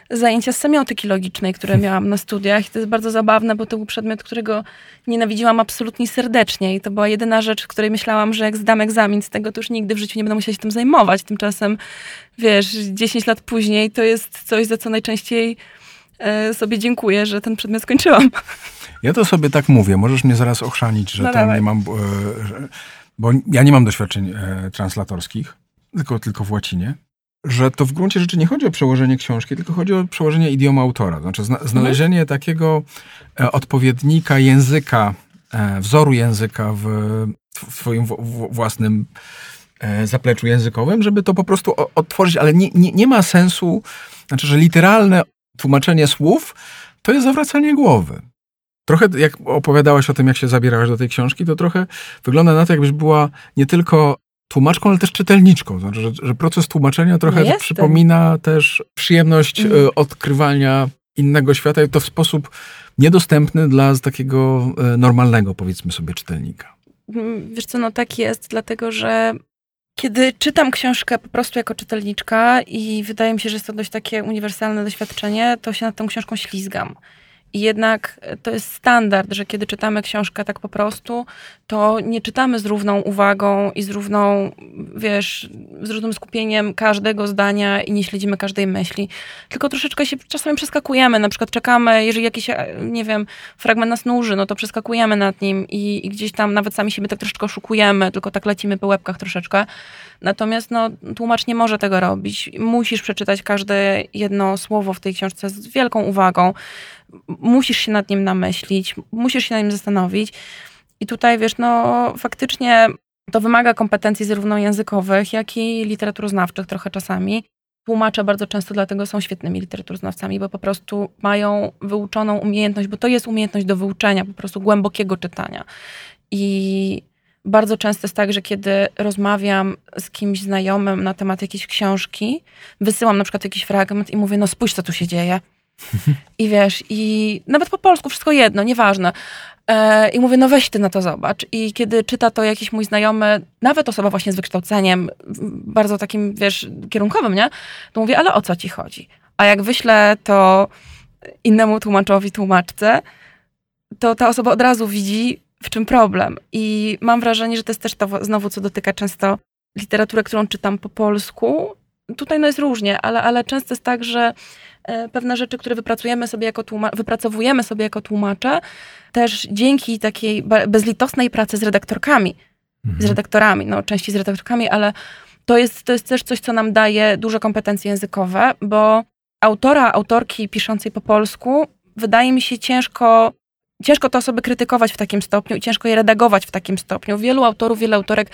zajęcia 0.09 0.53
z 0.53 0.57
semiotyki 0.57 1.07
logicznej, 1.07 1.53
które 1.53 1.77
miałam 1.77 2.09
na 2.09 2.17
studiach. 2.17 2.67
I 2.67 2.69
to 2.69 2.79
jest 2.79 2.89
bardzo 2.89 3.11
zabawne, 3.11 3.55
bo 3.55 3.65
to 3.65 3.77
był 3.77 3.85
przedmiot, 3.85 4.23
którego 4.23 4.63
nienawidziłam 5.07 5.59
absolutnie 5.59 6.07
serdecznie. 6.07 6.75
I 6.75 6.81
to 6.81 6.91
była 6.91 7.07
jedyna 7.07 7.41
rzecz, 7.41 7.63
w 7.63 7.67
której 7.67 7.91
myślałam, 7.91 8.33
że 8.33 8.45
jak 8.45 8.57
zdam 8.57 8.81
egzamin 8.81 9.21
z 9.21 9.29
tego, 9.29 9.51
to 9.51 9.59
już 9.59 9.69
nigdy 9.69 9.95
w 9.95 9.97
życiu 9.97 10.19
nie 10.19 10.23
będę 10.23 10.35
musiała 10.35 10.53
się 10.53 10.59
tym 10.59 10.71
zajmować. 10.71 11.23
Tymczasem, 11.23 11.77
wiesz, 12.37 12.67
10 12.71 13.27
lat 13.27 13.41
później 13.41 13.91
to 13.91 14.03
jest 14.03 14.43
coś, 14.43 14.67
za 14.67 14.77
co 14.77 14.89
najczęściej 14.89 15.57
e, 16.19 16.53
sobie 16.53 16.79
dziękuję, 16.79 17.25
że 17.25 17.41
ten 17.41 17.55
przedmiot 17.55 17.83
skończyłam. 17.83 18.29
Ja 19.03 19.13
to 19.13 19.25
sobie 19.25 19.49
tak 19.49 19.69
mówię, 19.69 19.97
możesz 19.97 20.23
mnie 20.23 20.35
zaraz 20.35 20.63
ochrzanić, 20.63 21.11
że 21.11 21.23
No 21.23 21.53
nie 21.55 21.61
mam, 21.61 21.77
e, 21.77 21.83
bo 23.17 23.31
ja 23.51 23.63
nie 23.63 23.71
mam 23.71 23.85
doświadczeń 23.85 24.33
e, 24.35 24.71
translatorskich, 24.71 25.57
tylko, 25.95 26.19
tylko 26.19 26.43
w 26.43 26.51
łacinie, 26.51 26.95
że 27.45 27.71
to 27.71 27.85
w 27.85 27.91
gruncie 27.93 28.19
rzeczy 28.19 28.37
nie 28.37 28.45
chodzi 28.45 28.65
o 28.65 28.71
przełożenie 28.71 29.17
książki, 29.17 29.55
tylko 29.55 29.73
chodzi 29.73 29.93
o 29.93 30.03
przełożenie 30.07 30.51
idiomu 30.51 30.81
autora. 30.81 31.21
Znaczy 31.21 31.43
zna, 31.43 31.59
znalezienie 31.65 32.25
takiego 32.25 32.83
e, 33.39 33.51
odpowiednika 33.51 34.39
języka, 34.39 35.13
e, 35.53 35.81
wzoru 35.81 36.13
języka 36.13 36.73
w, 36.73 36.83
w 37.69 37.75
swoim 37.75 38.05
w, 38.05 38.15
w, 38.19 38.47
własnym 38.51 39.05
e, 39.79 40.07
zapleczu 40.07 40.47
językowym, 40.47 41.03
żeby 41.03 41.23
to 41.23 41.33
po 41.33 41.43
prostu 41.43 41.73
o- 41.77 41.89
odtworzyć, 41.95 42.37
ale 42.37 42.53
nie, 42.53 42.69
nie, 42.69 42.91
nie 42.91 43.07
ma 43.07 43.21
sensu, 43.21 43.83
znaczy, 44.27 44.47
że 44.47 44.57
literalne 44.57 45.21
tłumaczenie 45.57 46.07
słów 46.07 46.55
to 47.01 47.13
jest 47.13 47.23
zawracanie 47.23 47.75
głowy. 47.75 48.21
Trochę 48.85 49.07
jak 49.17 49.37
opowiadałaś 49.45 50.09
o 50.09 50.13
tym, 50.13 50.27
jak 50.27 50.37
się 50.37 50.47
zabierałaś 50.47 50.89
do 50.89 50.97
tej 50.97 51.09
książki, 51.09 51.45
to 51.45 51.55
trochę 51.55 51.87
wygląda 52.23 52.53
na 52.53 52.65
to, 52.65 52.73
jakbyś 52.73 52.91
była 52.91 53.29
nie 53.57 53.65
tylko 53.65 54.17
tłumaczką, 54.47 54.89
ale 54.89 54.99
też 54.99 55.11
czytelniczką. 55.11 55.79
Znaczy, 55.79 56.01
że, 56.01 56.11
że 56.23 56.35
proces 56.35 56.67
tłumaczenia 56.67 57.17
trochę 57.17 57.57
przypomina 57.57 58.37
też 58.37 58.83
przyjemność 58.93 59.59
Mm. 59.59 59.85
e, 59.85 59.95
odkrywania 59.95 60.89
innego 61.17 61.53
świata 61.53 61.83
i 61.83 61.89
to 61.89 61.99
w 61.99 62.05
sposób 62.05 62.49
niedostępny 62.97 63.69
dla 63.69 63.97
takiego 63.97 64.71
e, 64.77 64.97
normalnego, 64.97 65.55
powiedzmy 65.55 65.91
sobie, 65.91 66.13
czytelnika. 66.13 66.75
Mm, 67.15 67.53
Wiesz 67.53 67.65
co, 67.65 67.77
no 67.77 67.91
tak 67.91 68.19
jest, 68.19 68.47
dlatego 68.49 68.91
że 68.91 69.33
kiedy 69.95 70.33
czytam 70.33 70.71
książkę 70.71 71.19
po 71.19 71.29
prostu 71.29 71.59
jako 71.59 71.75
czytelniczka 71.75 72.61
i 72.61 73.03
wydaje 73.03 73.33
mi 73.33 73.39
się, 73.39 73.49
że 73.49 73.55
jest 73.55 73.67
to 73.67 73.73
dość 73.73 73.89
takie 73.89 74.23
uniwersalne 74.23 74.83
doświadczenie, 74.83 75.57
to 75.61 75.73
się 75.73 75.85
nad 75.85 75.95
tą 75.95 76.07
książką 76.07 76.35
ślizgam. 76.35 76.95
Jednak 77.59 78.19
to 78.43 78.51
jest 78.51 78.73
standard, 78.73 79.33
że 79.33 79.45
kiedy 79.45 79.67
czytamy 79.67 80.01
książkę 80.01 80.45
tak 80.45 80.59
po 80.59 80.69
prostu, 80.69 81.25
to 81.67 81.99
nie 81.99 82.21
czytamy 82.21 82.59
z 82.59 82.65
równą 82.65 82.99
uwagą 82.99 83.71
i 83.71 83.81
z 83.81 83.89
równą, 83.89 84.51
wiesz, 84.95 85.49
z 85.81 85.89
równym 85.89 86.13
skupieniem 86.13 86.73
każdego 86.73 87.27
zdania 87.27 87.83
i 87.83 87.91
nie 87.91 88.03
śledzimy 88.03 88.37
każdej 88.37 88.67
myśli. 88.67 89.09
Tylko 89.49 89.69
troszeczkę 89.69 90.05
się 90.05 90.17
czasami 90.27 90.57
przeskakujemy, 90.57 91.19
na 91.19 91.29
przykład 91.29 91.51
czekamy, 91.51 92.05
jeżeli 92.05 92.23
jakiś, 92.23 92.49
e, 92.49 92.75
nie 92.81 93.03
wiem, 93.03 93.27
fragment 93.57 93.89
nas 93.89 94.05
nuży, 94.05 94.35
no 94.35 94.45
to 94.45 94.55
przeskakujemy 94.55 95.15
nad 95.15 95.41
nim 95.41 95.67
i, 95.69 96.05
i 96.07 96.09
gdzieś 96.09 96.31
tam 96.31 96.53
nawet 96.53 96.73
sami 96.73 96.91
siebie 96.91 97.07
tak 97.07 97.19
troszeczkę 97.19 97.45
oszukujemy, 97.45 98.11
tylko 98.11 98.31
tak 98.31 98.45
lecimy 98.45 98.77
po 98.77 98.87
łebkach 98.87 99.17
troszeczkę. 99.17 99.65
Natomiast 100.21 100.71
no, 100.71 100.89
tłumacz 101.15 101.47
nie 101.47 101.55
może 101.55 101.77
tego 101.77 101.99
robić. 101.99 102.49
Musisz 102.59 103.01
przeczytać 103.01 103.43
każde 103.43 104.03
jedno 104.13 104.57
słowo 104.57 104.93
w 104.93 104.99
tej 104.99 105.13
książce 105.13 105.49
z 105.49 105.67
wielką 105.67 106.03
uwagą. 106.03 106.53
Musisz 107.27 107.77
się 107.77 107.91
nad 107.91 108.09
nim 108.09 108.23
namyślić, 108.23 108.95
musisz 109.11 109.45
się 109.45 109.55
nad 109.55 109.63
nim 109.63 109.71
zastanowić. 109.71 110.33
I 110.99 111.05
tutaj, 111.05 111.37
wiesz, 111.37 111.57
no 111.57 112.13
faktycznie 112.17 112.87
to 113.31 113.41
wymaga 113.41 113.73
kompetencji 113.73 114.25
zarówno 114.25 114.57
językowych, 114.57 115.33
jak 115.33 115.57
i 115.57 115.85
literaturoznawczych 115.85 116.67
trochę 116.67 116.89
czasami. 116.89 117.43
Tłumacze 117.85 118.23
bardzo 118.23 118.47
często 118.47 118.73
dlatego 118.73 119.05
są 119.05 119.19
świetnymi 119.19 119.59
literaturoznawcami, 119.59 120.39
bo 120.39 120.49
po 120.49 120.59
prostu 120.59 121.09
mają 121.21 121.71
wyuczoną 121.81 122.37
umiejętność, 122.37 122.87
bo 122.87 122.97
to 122.97 123.07
jest 123.07 123.27
umiejętność 123.27 123.65
do 123.65 123.75
wyuczenia, 123.75 124.25
po 124.25 124.33
prostu 124.33 124.61
głębokiego 124.61 125.17
czytania. 125.17 125.65
I 126.31 127.01
bardzo 127.45 127.77
często 127.77 128.07
jest 128.07 128.15
tak, 128.15 128.33
że 128.33 128.41
kiedy 128.41 128.87
rozmawiam 128.97 129.77
z 129.99 130.09
kimś 130.09 130.41
znajomym 130.41 131.03
na 131.03 131.13
temat 131.13 131.41
jakiejś 131.41 131.67
książki, 131.67 132.43
wysyłam 132.81 133.17
na 133.17 133.23
przykład 133.23 133.43
jakiś 133.43 133.63
fragment 133.63 134.11
i 134.11 134.17
mówię, 134.17 134.37
no 134.37 134.47
spójrz, 134.47 134.73
co 134.73 134.83
tu 134.83 134.93
się 134.93 135.07
dzieje. 135.07 135.39
I 136.37 136.49
wiesz, 136.49 136.83
i 136.89 137.41
nawet 137.47 137.69
po 137.69 137.77
polsku 137.77 138.09
wszystko 138.09 138.31
jedno, 138.31 138.63
nieważne. 138.63 139.13
E, 139.67 140.09
I 140.09 140.19
mówię, 140.19 140.37
no 140.37 140.49
weź 140.49 140.69
ty 140.69 140.79
na 140.79 140.89
to 140.89 141.01
zobacz. 141.01 141.45
I 141.51 141.73
kiedy 141.73 142.03
czyta 142.03 142.31
to 142.31 142.43
jakiś 142.43 142.71
mój 142.71 142.85
znajomy, 142.85 143.41
nawet 143.61 143.89
osoba 143.89 144.09
właśnie 144.09 144.31
z 144.31 144.35
wykształceniem, 144.35 145.09
bardzo 145.65 145.97
takim, 145.97 146.33
wiesz, 146.33 146.67
kierunkowym, 146.89 147.35
nie? 147.35 147.49
To 147.93 148.01
mówię, 148.01 148.17
ale 148.17 148.33
o 148.33 148.41
co 148.41 148.55
ci 148.55 148.69
chodzi? 148.69 149.07
A 149.37 149.45
jak 149.45 149.61
wyślę 149.61 150.17
to 150.23 150.67
innemu 151.43 151.79
tłumaczowi, 151.79 152.31
tłumaczce, 152.31 153.01
to 153.99 154.15
ta 154.15 154.29
osoba 154.29 154.51
od 154.51 154.61
razu 154.61 154.87
widzi, 154.87 155.41
w 155.63 155.69
czym 155.69 155.85
problem. 155.85 156.37
I 156.51 156.97
mam 157.01 157.19
wrażenie, 157.19 157.57
że 157.57 157.63
to 157.63 157.71
jest 157.71 157.81
też 157.81 157.95
to 157.95 158.07
znowu, 158.21 158.49
co 158.49 158.61
dotyka 158.61 158.93
często 158.93 159.37
literatury, 159.77 160.23
którą 160.23 160.47
czytam 160.47 160.77
po 160.77 160.89
polsku. 160.89 161.75
Tutaj 162.17 162.39
no 162.39 162.47
jest 162.47 162.59
różnie, 162.59 163.01
ale, 163.01 163.23
ale 163.23 163.43
często 163.43 163.73
jest 163.73 163.83
tak, 163.83 164.03
że 164.03 164.33
pewne 165.11 165.37
rzeczy, 165.37 165.57
które 165.57 165.75
wypracujemy 165.75 166.27
sobie 166.27 166.45
jako 166.45 166.61
tłuma- 166.63 166.95
wypracowujemy 166.95 167.63
sobie 167.63 167.83
jako 167.83 168.01
tłumacze, 168.01 168.59
też 169.11 169.47
dzięki 169.51 169.99
takiej 169.99 170.43
bezlitosnej 170.67 171.29
pracy 171.29 171.57
z 171.57 171.63
redaktorkami, 171.63 172.35
z 172.83 172.87
Mhm. 172.87 173.09
redaktorami, 173.09 173.65
no 173.65 173.83
częściej 173.83 174.13
z 174.13 174.15
redaktorkami, 174.15 174.69
ale 174.69 174.93
to 175.45 175.57
jest, 175.57 175.83
to 175.83 175.93
jest 175.93 176.07
też 176.09 176.23
coś, 176.23 176.39
co 176.39 176.53
nam 176.53 176.73
daje 176.73 177.17
duże 177.17 177.39
kompetencje 177.39 177.89
językowe, 177.91 178.53
bo 178.61 179.03
autora, 179.41 179.91
autorki 179.91 180.49
piszącej 180.49 180.91
po 180.91 181.01
polsku 181.01 181.67
wydaje 181.97 182.31
mi 182.31 182.41
się 182.41 182.59
ciężko, 182.59 183.33
ciężko 183.83 184.09
te 184.09 184.17
osoby 184.17 184.41
krytykować 184.41 184.93
w 184.93 184.97
takim 184.97 185.21
stopniu 185.21 185.55
i 185.55 185.61
ciężko 185.61 185.87
je 185.87 185.95
redagować 185.95 186.45
w 186.45 186.51
takim 186.51 186.77
stopniu. 186.77 187.17
Wielu 187.17 187.43
autorów, 187.43 187.79
wiele 187.79 187.95
autorek 187.95 188.29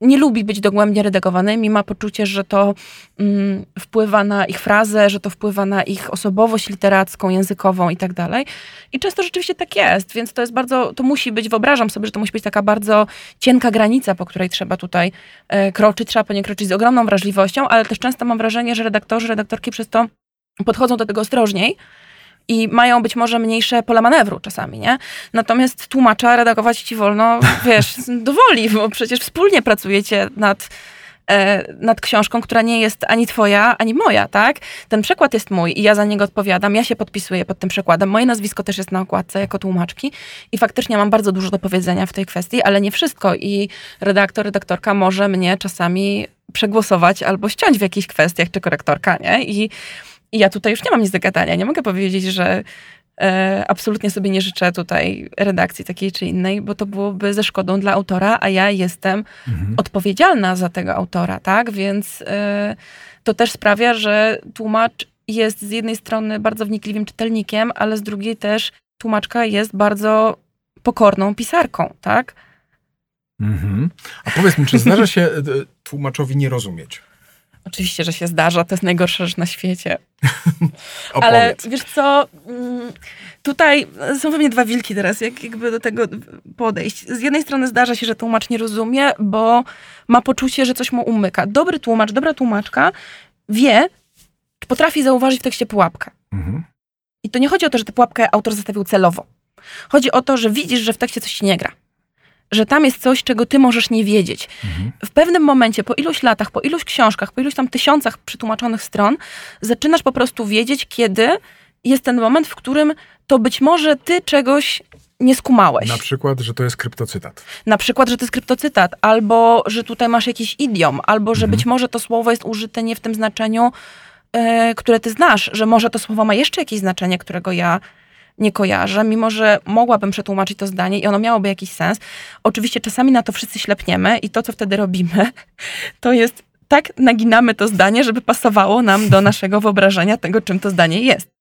nie 0.00 0.18
lubi 0.18 0.44
być 0.44 0.60
dogłębnie 0.60 1.02
redagowanymi, 1.02 1.70
ma 1.70 1.82
poczucie, 1.82 2.26
że 2.26 2.44
to 2.44 2.74
mm, 3.18 3.64
wpływa 3.78 4.24
na 4.24 4.46
ich 4.46 4.60
frazę, 4.60 5.10
że 5.10 5.20
to 5.20 5.30
wpływa 5.30 5.66
na 5.66 5.82
ich 5.82 6.12
osobowość 6.12 6.68
literacką, 6.68 7.28
językową 7.28 7.90
i 7.90 7.96
tak 7.96 8.12
dalej. 8.12 8.46
I 8.92 8.98
często 8.98 9.22
rzeczywiście 9.22 9.54
tak 9.54 9.76
jest, 9.76 10.12
więc 10.12 10.32
to 10.32 10.42
jest 10.42 10.52
bardzo, 10.52 10.92
to 10.92 11.02
musi 11.02 11.32
być, 11.32 11.48
wyobrażam 11.48 11.90
sobie, 11.90 12.06
że 12.06 12.12
to 12.12 12.20
musi 12.20 12.32
być 12.32 12.44
taka 12.44 12.62
bardzo 12.62 13.06
cienka 13.40 13.70
granica, 13.70 14.14
po 14.14 14.26
której 14.26 14.48
trzeba 14.48 14.76
tutaj 14.76 15.12
e, 15.48 15.72
kroczyć, 15.72 16.08
trzeba 16.08 16.24
po 16.24 16.32
nie 16.32 16.42
kroczyć 16.42 16.68
z 16.68 16.72
ogromną 16.72 17.06
wrażliwością, 17.06 17.68
ale 17.68 17.84
też 17.84 17.98
często 17.98 18.24
mam 18.24 18.38
wrażenie, 18.38 18.74
że 18.74 18.82
redaktorzy, 18.82 19.28
redaktorki 19.28 19.70
przez 19.70 19.88
to 19.88 20.06
podchodzą 20.64 20.96
do 20.96 21.06
tego 21.06 21.20
ostrożniej 21.20 21.76
i 22.48 22.68
mają 22.68 23.02
być 23.02 23.16
może 23.16 23.38
mniejsze 23.38 23.82
pola 23.82 24.02
manewru 24.02 24.40
czasami, 24.40 24.78
nie? 24.78 24.98
Natomiast 25.32 25.88
tłumacza 25.88 26.36
redagować 26.36 26.82
ci 26.82 26.96
wolno, 26.96 27.40
wiesz, 27.64 27.94
dowoli, 28.28 28.70
bo 28.70 28.88
przecież 28.88 29.20
wspólnie 29.20 29.62
pracujecie 29.62 30.28
nad, 30.36 30.68
e, 31.30 31.72
nad 31.72 32.00
książką, 32.00 32.40
która 32.40 32.62
nie 32.62 32.80
jest 32.80 33.04
ani 33.08 33.26
twoja, 33.26 33.78
ani 33.78 33.94
moja, 33.94 34.28
tak? 34.28 34.56
Ten 34.88 35.02
przekład 35.02 35.34
jest 35.34 35.50
mój 35.50 35.78
i 35.78 35.82
ja 35.82 35.94
za 35.94 36.04
niego 36.04 36.24
odpowiadam, 36.24 36.74
ja 36.74 36.84
się 36.84 36.96
podpisuję 36.96 37.44
pod 37.44 37.58
tym 37.58 37.68
przekładem. 37.68 38.08
Moje 38.08 38.26
nazwisko 38.26 38.62
też 38.62 38.78
jest 38.78 38.92
na 38.92 39.00
okładce 39.00 39.40
jako 39.40 39.58
tłumaczki 39.58 40.12
i 40.52 40.58
faktycznie 40.58 40.96
mam 40.96 41.10
bardzo 41.10 41.32
dużo 41.32 41.50
do 41.50 41.58
powiedzenia 41.58 42.06
w 42.06 42.12
tej 42.12 42.26
kwestii, 42.26 42.62
ale 42.62 42.80
nie 42.80 42.90
wszystko 42.90 43.34
i 43.34 43.68
redaktor, 44.00 44.44
redaktorka 44.44 44.94
może 44.94 45.28
mnie 45.28 45.56
czasami 45.58 46.26
przegłosować 46.52 47.22
albo 47.22 47.48
ściąć 47.48 47.78
w 47.78 47.80
jakichś 47.80 48.06
kwestiach, 48.06 48.50
czy 48.50 48.60
korektorka, 48.60 49.16
nie? 49.20 49.44
I 49.44 49.70
i 50.32 50.38
ja 50.38 50.48
tutaj 50.50 50.72
już 50.72 50.84
nie 50.84 50.90
mam 50.90 51.00
nic 51.00 51.10
do 51.10 51.18
gadania. 51.18 51.54
Nie 51.54 51.64
mogę 51.64 51.82
powiedzieć, 51.82 52.24
że 52.24 52.62
e, 53.20 53.64
absolutnie 53.68 54.10
sobie 54.10 54.30
nie 54.30 54.40
życzę 54.40 54.72
tutaj 54.72 55.30
redakcji 55.38 55.84
takiej 55.84 56.12
czy 56.12 56.26
innej, 56.26 56.60
bo 56.62 56.74
to 56.74 56.86
byłoby 56.86 57.34
ze 57.34 57.44
szkodą 57.44 57.80
dla 57.80 57.92
autora, 57.92 58.38
a 58.40 58.48
ja 58.48 58.70
jestem 58.70 59.24
Mhm. 59.48 59.74
odpowiedzialna 59.76 60.56
za 60.56 60.68
tego 60.68 60.94
autora, 60.94 61.40
tak? 61.40 61.70
Więc 61.70 62.22
e, 62.26 62.76
to 63.24 63.34
też 63.34 63.50
sprawia, 63.50 63.94
że 63.94 64.38
tłumacz 64.54 65.06
jest 65.28 65.62
z 65.62 65.70
jednej 65.70 65.96
strony 65.96 66.40
bardzo 66.40 66.66
wnikliwym 66.66 67.04
czytelnikiem, 67.04 67.72
ale 67.74 67.96
z 67.96 68.02
drugiej 68.02 68.36
też 68.36 68.72
tłumaczka 68.98 69.44
jest 69.44 69.76
bardzo 69.76 70.36
pokorną 70.82 71.34
pisarką, 71.34 71.94
tak? 72.00 72.34
Mhm. 73.40 73.90
A 74.24 74.30
powiedz 74.30 74.58
mi, 74.58 74.66
czy 74.66 74.78
zdarza 74.78 75.06
się 75.06 75.20
e, 75.22 75.42
tłumaczowi 75.82 76.36
nie 76.36 76.48
rozumieć? 76.48 77.02
Oczywiście, 77.66 78.04
że 78.04 78.12
się 78.12 78.26
zdarza, 78.26 78.64
to 78.64 78.74
jest 78.74 78.82
najgorsza 78.82 79.26
rzecz 79.26 79.36
na 79.36 79.46
świecie. 79.46 79.98
Ale 81.14 81.54
wiesz 81.68 81.84
co, 81.94 82.28
mm, 82.46 82.92
tutaj 83.42 83.86
są 84.20 84.30
we 84.30 84.38
mnie 84.38 84.48
dwa 84.48 84.64
wilki 84.64 84.94
teraz, 84.94 85.20
jak 85.20 85.44
jakby 85.44 85.70
do 85.70 85.80
tego 85.80 86.02
podejść. 86.56 87.08
Z 87.08 87.20
jednej 87.20 87.42
strony 87.42 87.68
zdarza 87.68 87.94
się, 87.94 88.06
że 88.06 88.14
tłumacz 88.14 88.50
nie 88.50 88.58
rozumie, 88.58 89.12
bo 89.18 89.64
ma 90.08 90.22
poczucie, 90.22 90.66
że 90.66 90.74
coś 90.74 90.92
mu 90.92 91.02
umyka. 91.02 91.46
Dobry 91.46 91.78
tłumacz, 91.80 92.12
dobra 92.12 92.34
tłumaczka 92.34 92.92
wie, 93.48 93.88
potrafi 94.68 95.02
zauważyć 95.02 95.40
w 95.40 95.42
tekście 95.42 95.66
pułapkę. 95.66 96.10
Mhm. 96.32 96.64
I 97.22 97.30
to 97.30 97.38
nie 97.38 97.48
chodzi 97.48 97.66
o 97.66 97.70
to, 97.70 97.78
że 97.78 97.84
tę 97.84 97.92
pułapkę 97.92 98.34
autor 98.34 98.54
zostawił 98.54 98.84
celowo. 98.84 99.26
Chodzi 99.88 100.12
o 100.12 100.22
to, 100.22 100.36
że 100.36 100.50
widzisz, 100.50 100.80
że 100.80 100.92
w 100.92 100.98
tekście 100.98 101.20
coś 101.20 101.34
ci 101.34 101.44
nie 101.44 101.56
gra. 101.56 101.72
Że 102.52 102.66
tam 102.66 102.84
jest 102.84 103.02
coś, 103.02 103.22
czego 103.22 103.46
ty 103.46 103.58
możesz 103.58 103.90
nie 103.90 104.04
wiedzieć. 104.04 104.48
Mhm. 104.64 104.92
W 105.04 105.10
pewnym 105.10 105.42
momencie, 105.42 105.84
po 105.84 105.94
iluś 105.94 106.22
latach, 106.22 106.50
po 106.50 106.60
iluś 106.60 106.84
książkach, 106.84 107.32
po 107.32 107.40
iluś 107.40 107.54
tam 107.54 107.68
tysiącach 107.68 108.18
przetłumaczonych 108.18 108.82
stron, 108.82 109.16
zaczynasz 109.60 110.02
po 110.02 110.12
prostu 110.12 110.46
wiedzieć, 110.46 110.86
kiedy 110.88 111.28
jest 111.84 112.04
ten 112.04 112.20
moment, 112.20 112.46
w 112.46 112.54
którym 112.54 112.94
to 113.26 113.38
być 113.38 113.60
może 113.60 113.96
ty 113.96 114.20
czegoś 114.22 114.82
nie 115.20 115.34
skumałeś. 115.36 115.88
Na 115.88 115.98
przykład, 115.98 116.40
że 116.40 116.54
to 116.54 116.64
jest 116.64 116.76
kryptocytat. 116.76 117.44
Na 117.66 117.78
przykład, 117.78 118.08
że 118.08 118.16
to 118.16 118.24
jest 118.24 118.32
kryptocytat, 118.32 118.92
albo 119.00 119.62
że 119.66 119.84
tutaj 119.84 120.08
masz 120.08 120.26
jakiś 120.26 120.56
idiom, 120.58 121.00
albo 121.06 121.34
że 121.34 121.44
Mhm. 121.44 121.50
być 121.50 121.66
może 121.66 121.88
to 121.88 121.98
słowo 121.98 122.30
jest 122.30 122.44
użyte 122.44 122.82
nie 122.82 122.96
w 122.96 123.00
tym 123.00 123.14
znaczeniu, 123.14 123.72
e, 124.32 124.74
które 124.74 125.00
ty 125.00 125.10
znasz, 125.10 125.50
że 125.52 125.66
może 125.66 125.90
to 125.90 125.98
słowo 125.98 126.24
ma 126.24 126.34
jeszcze 126.34 126.60
jakieś 126.60 126.78
znaczenie, 126.80 127.18
którego 127.18 127.52
ja 127.52 127.80
nie 128.38 128.52
kojarzę, 128.52 129.04
mimo 129.04 129.30
że 129.30 129.58
mogłabym 129.64 130.10
przetłumaczyć 130.10 130.58
to 130.58 130.66
zdanie 130.66 130.98
i 130.98 131.06
ono 131.06 131.18
miałoby 131.18 131.48
jakiś 131.48 131.70
sens. 131.70 131.98
Oczywiście 132.44 132.80
czasami 132.80 133.12
na 133.12 133.22
to 133.22 133.32
wszyscy 133.32 133.58
ślepniemy 133.58 134.18
i 134.18 134.30
to, 134.30 134.42
co 134.42 134.52
wtedy 134.52 134.76
robimy, 134.76 135.32
to 136.00 136.12
jest 136.12 136.42
tak 136.68 136.92
naginamy 136.98 137.54
to 137.54 137.68
zdanie, 137.68 138.04
żeby 138.04 138.20
pasowało 138.20 138.82
nam 138.82 139.08
do 139.08 139.20
naszego 139.20 139.60
wyobrażenia 139.60 140.16
tego, 140.16 140.40
czym 140.40 140.60
to 140.60 140.70
zdanie 140.70 141.00
jest. 141.00 141.35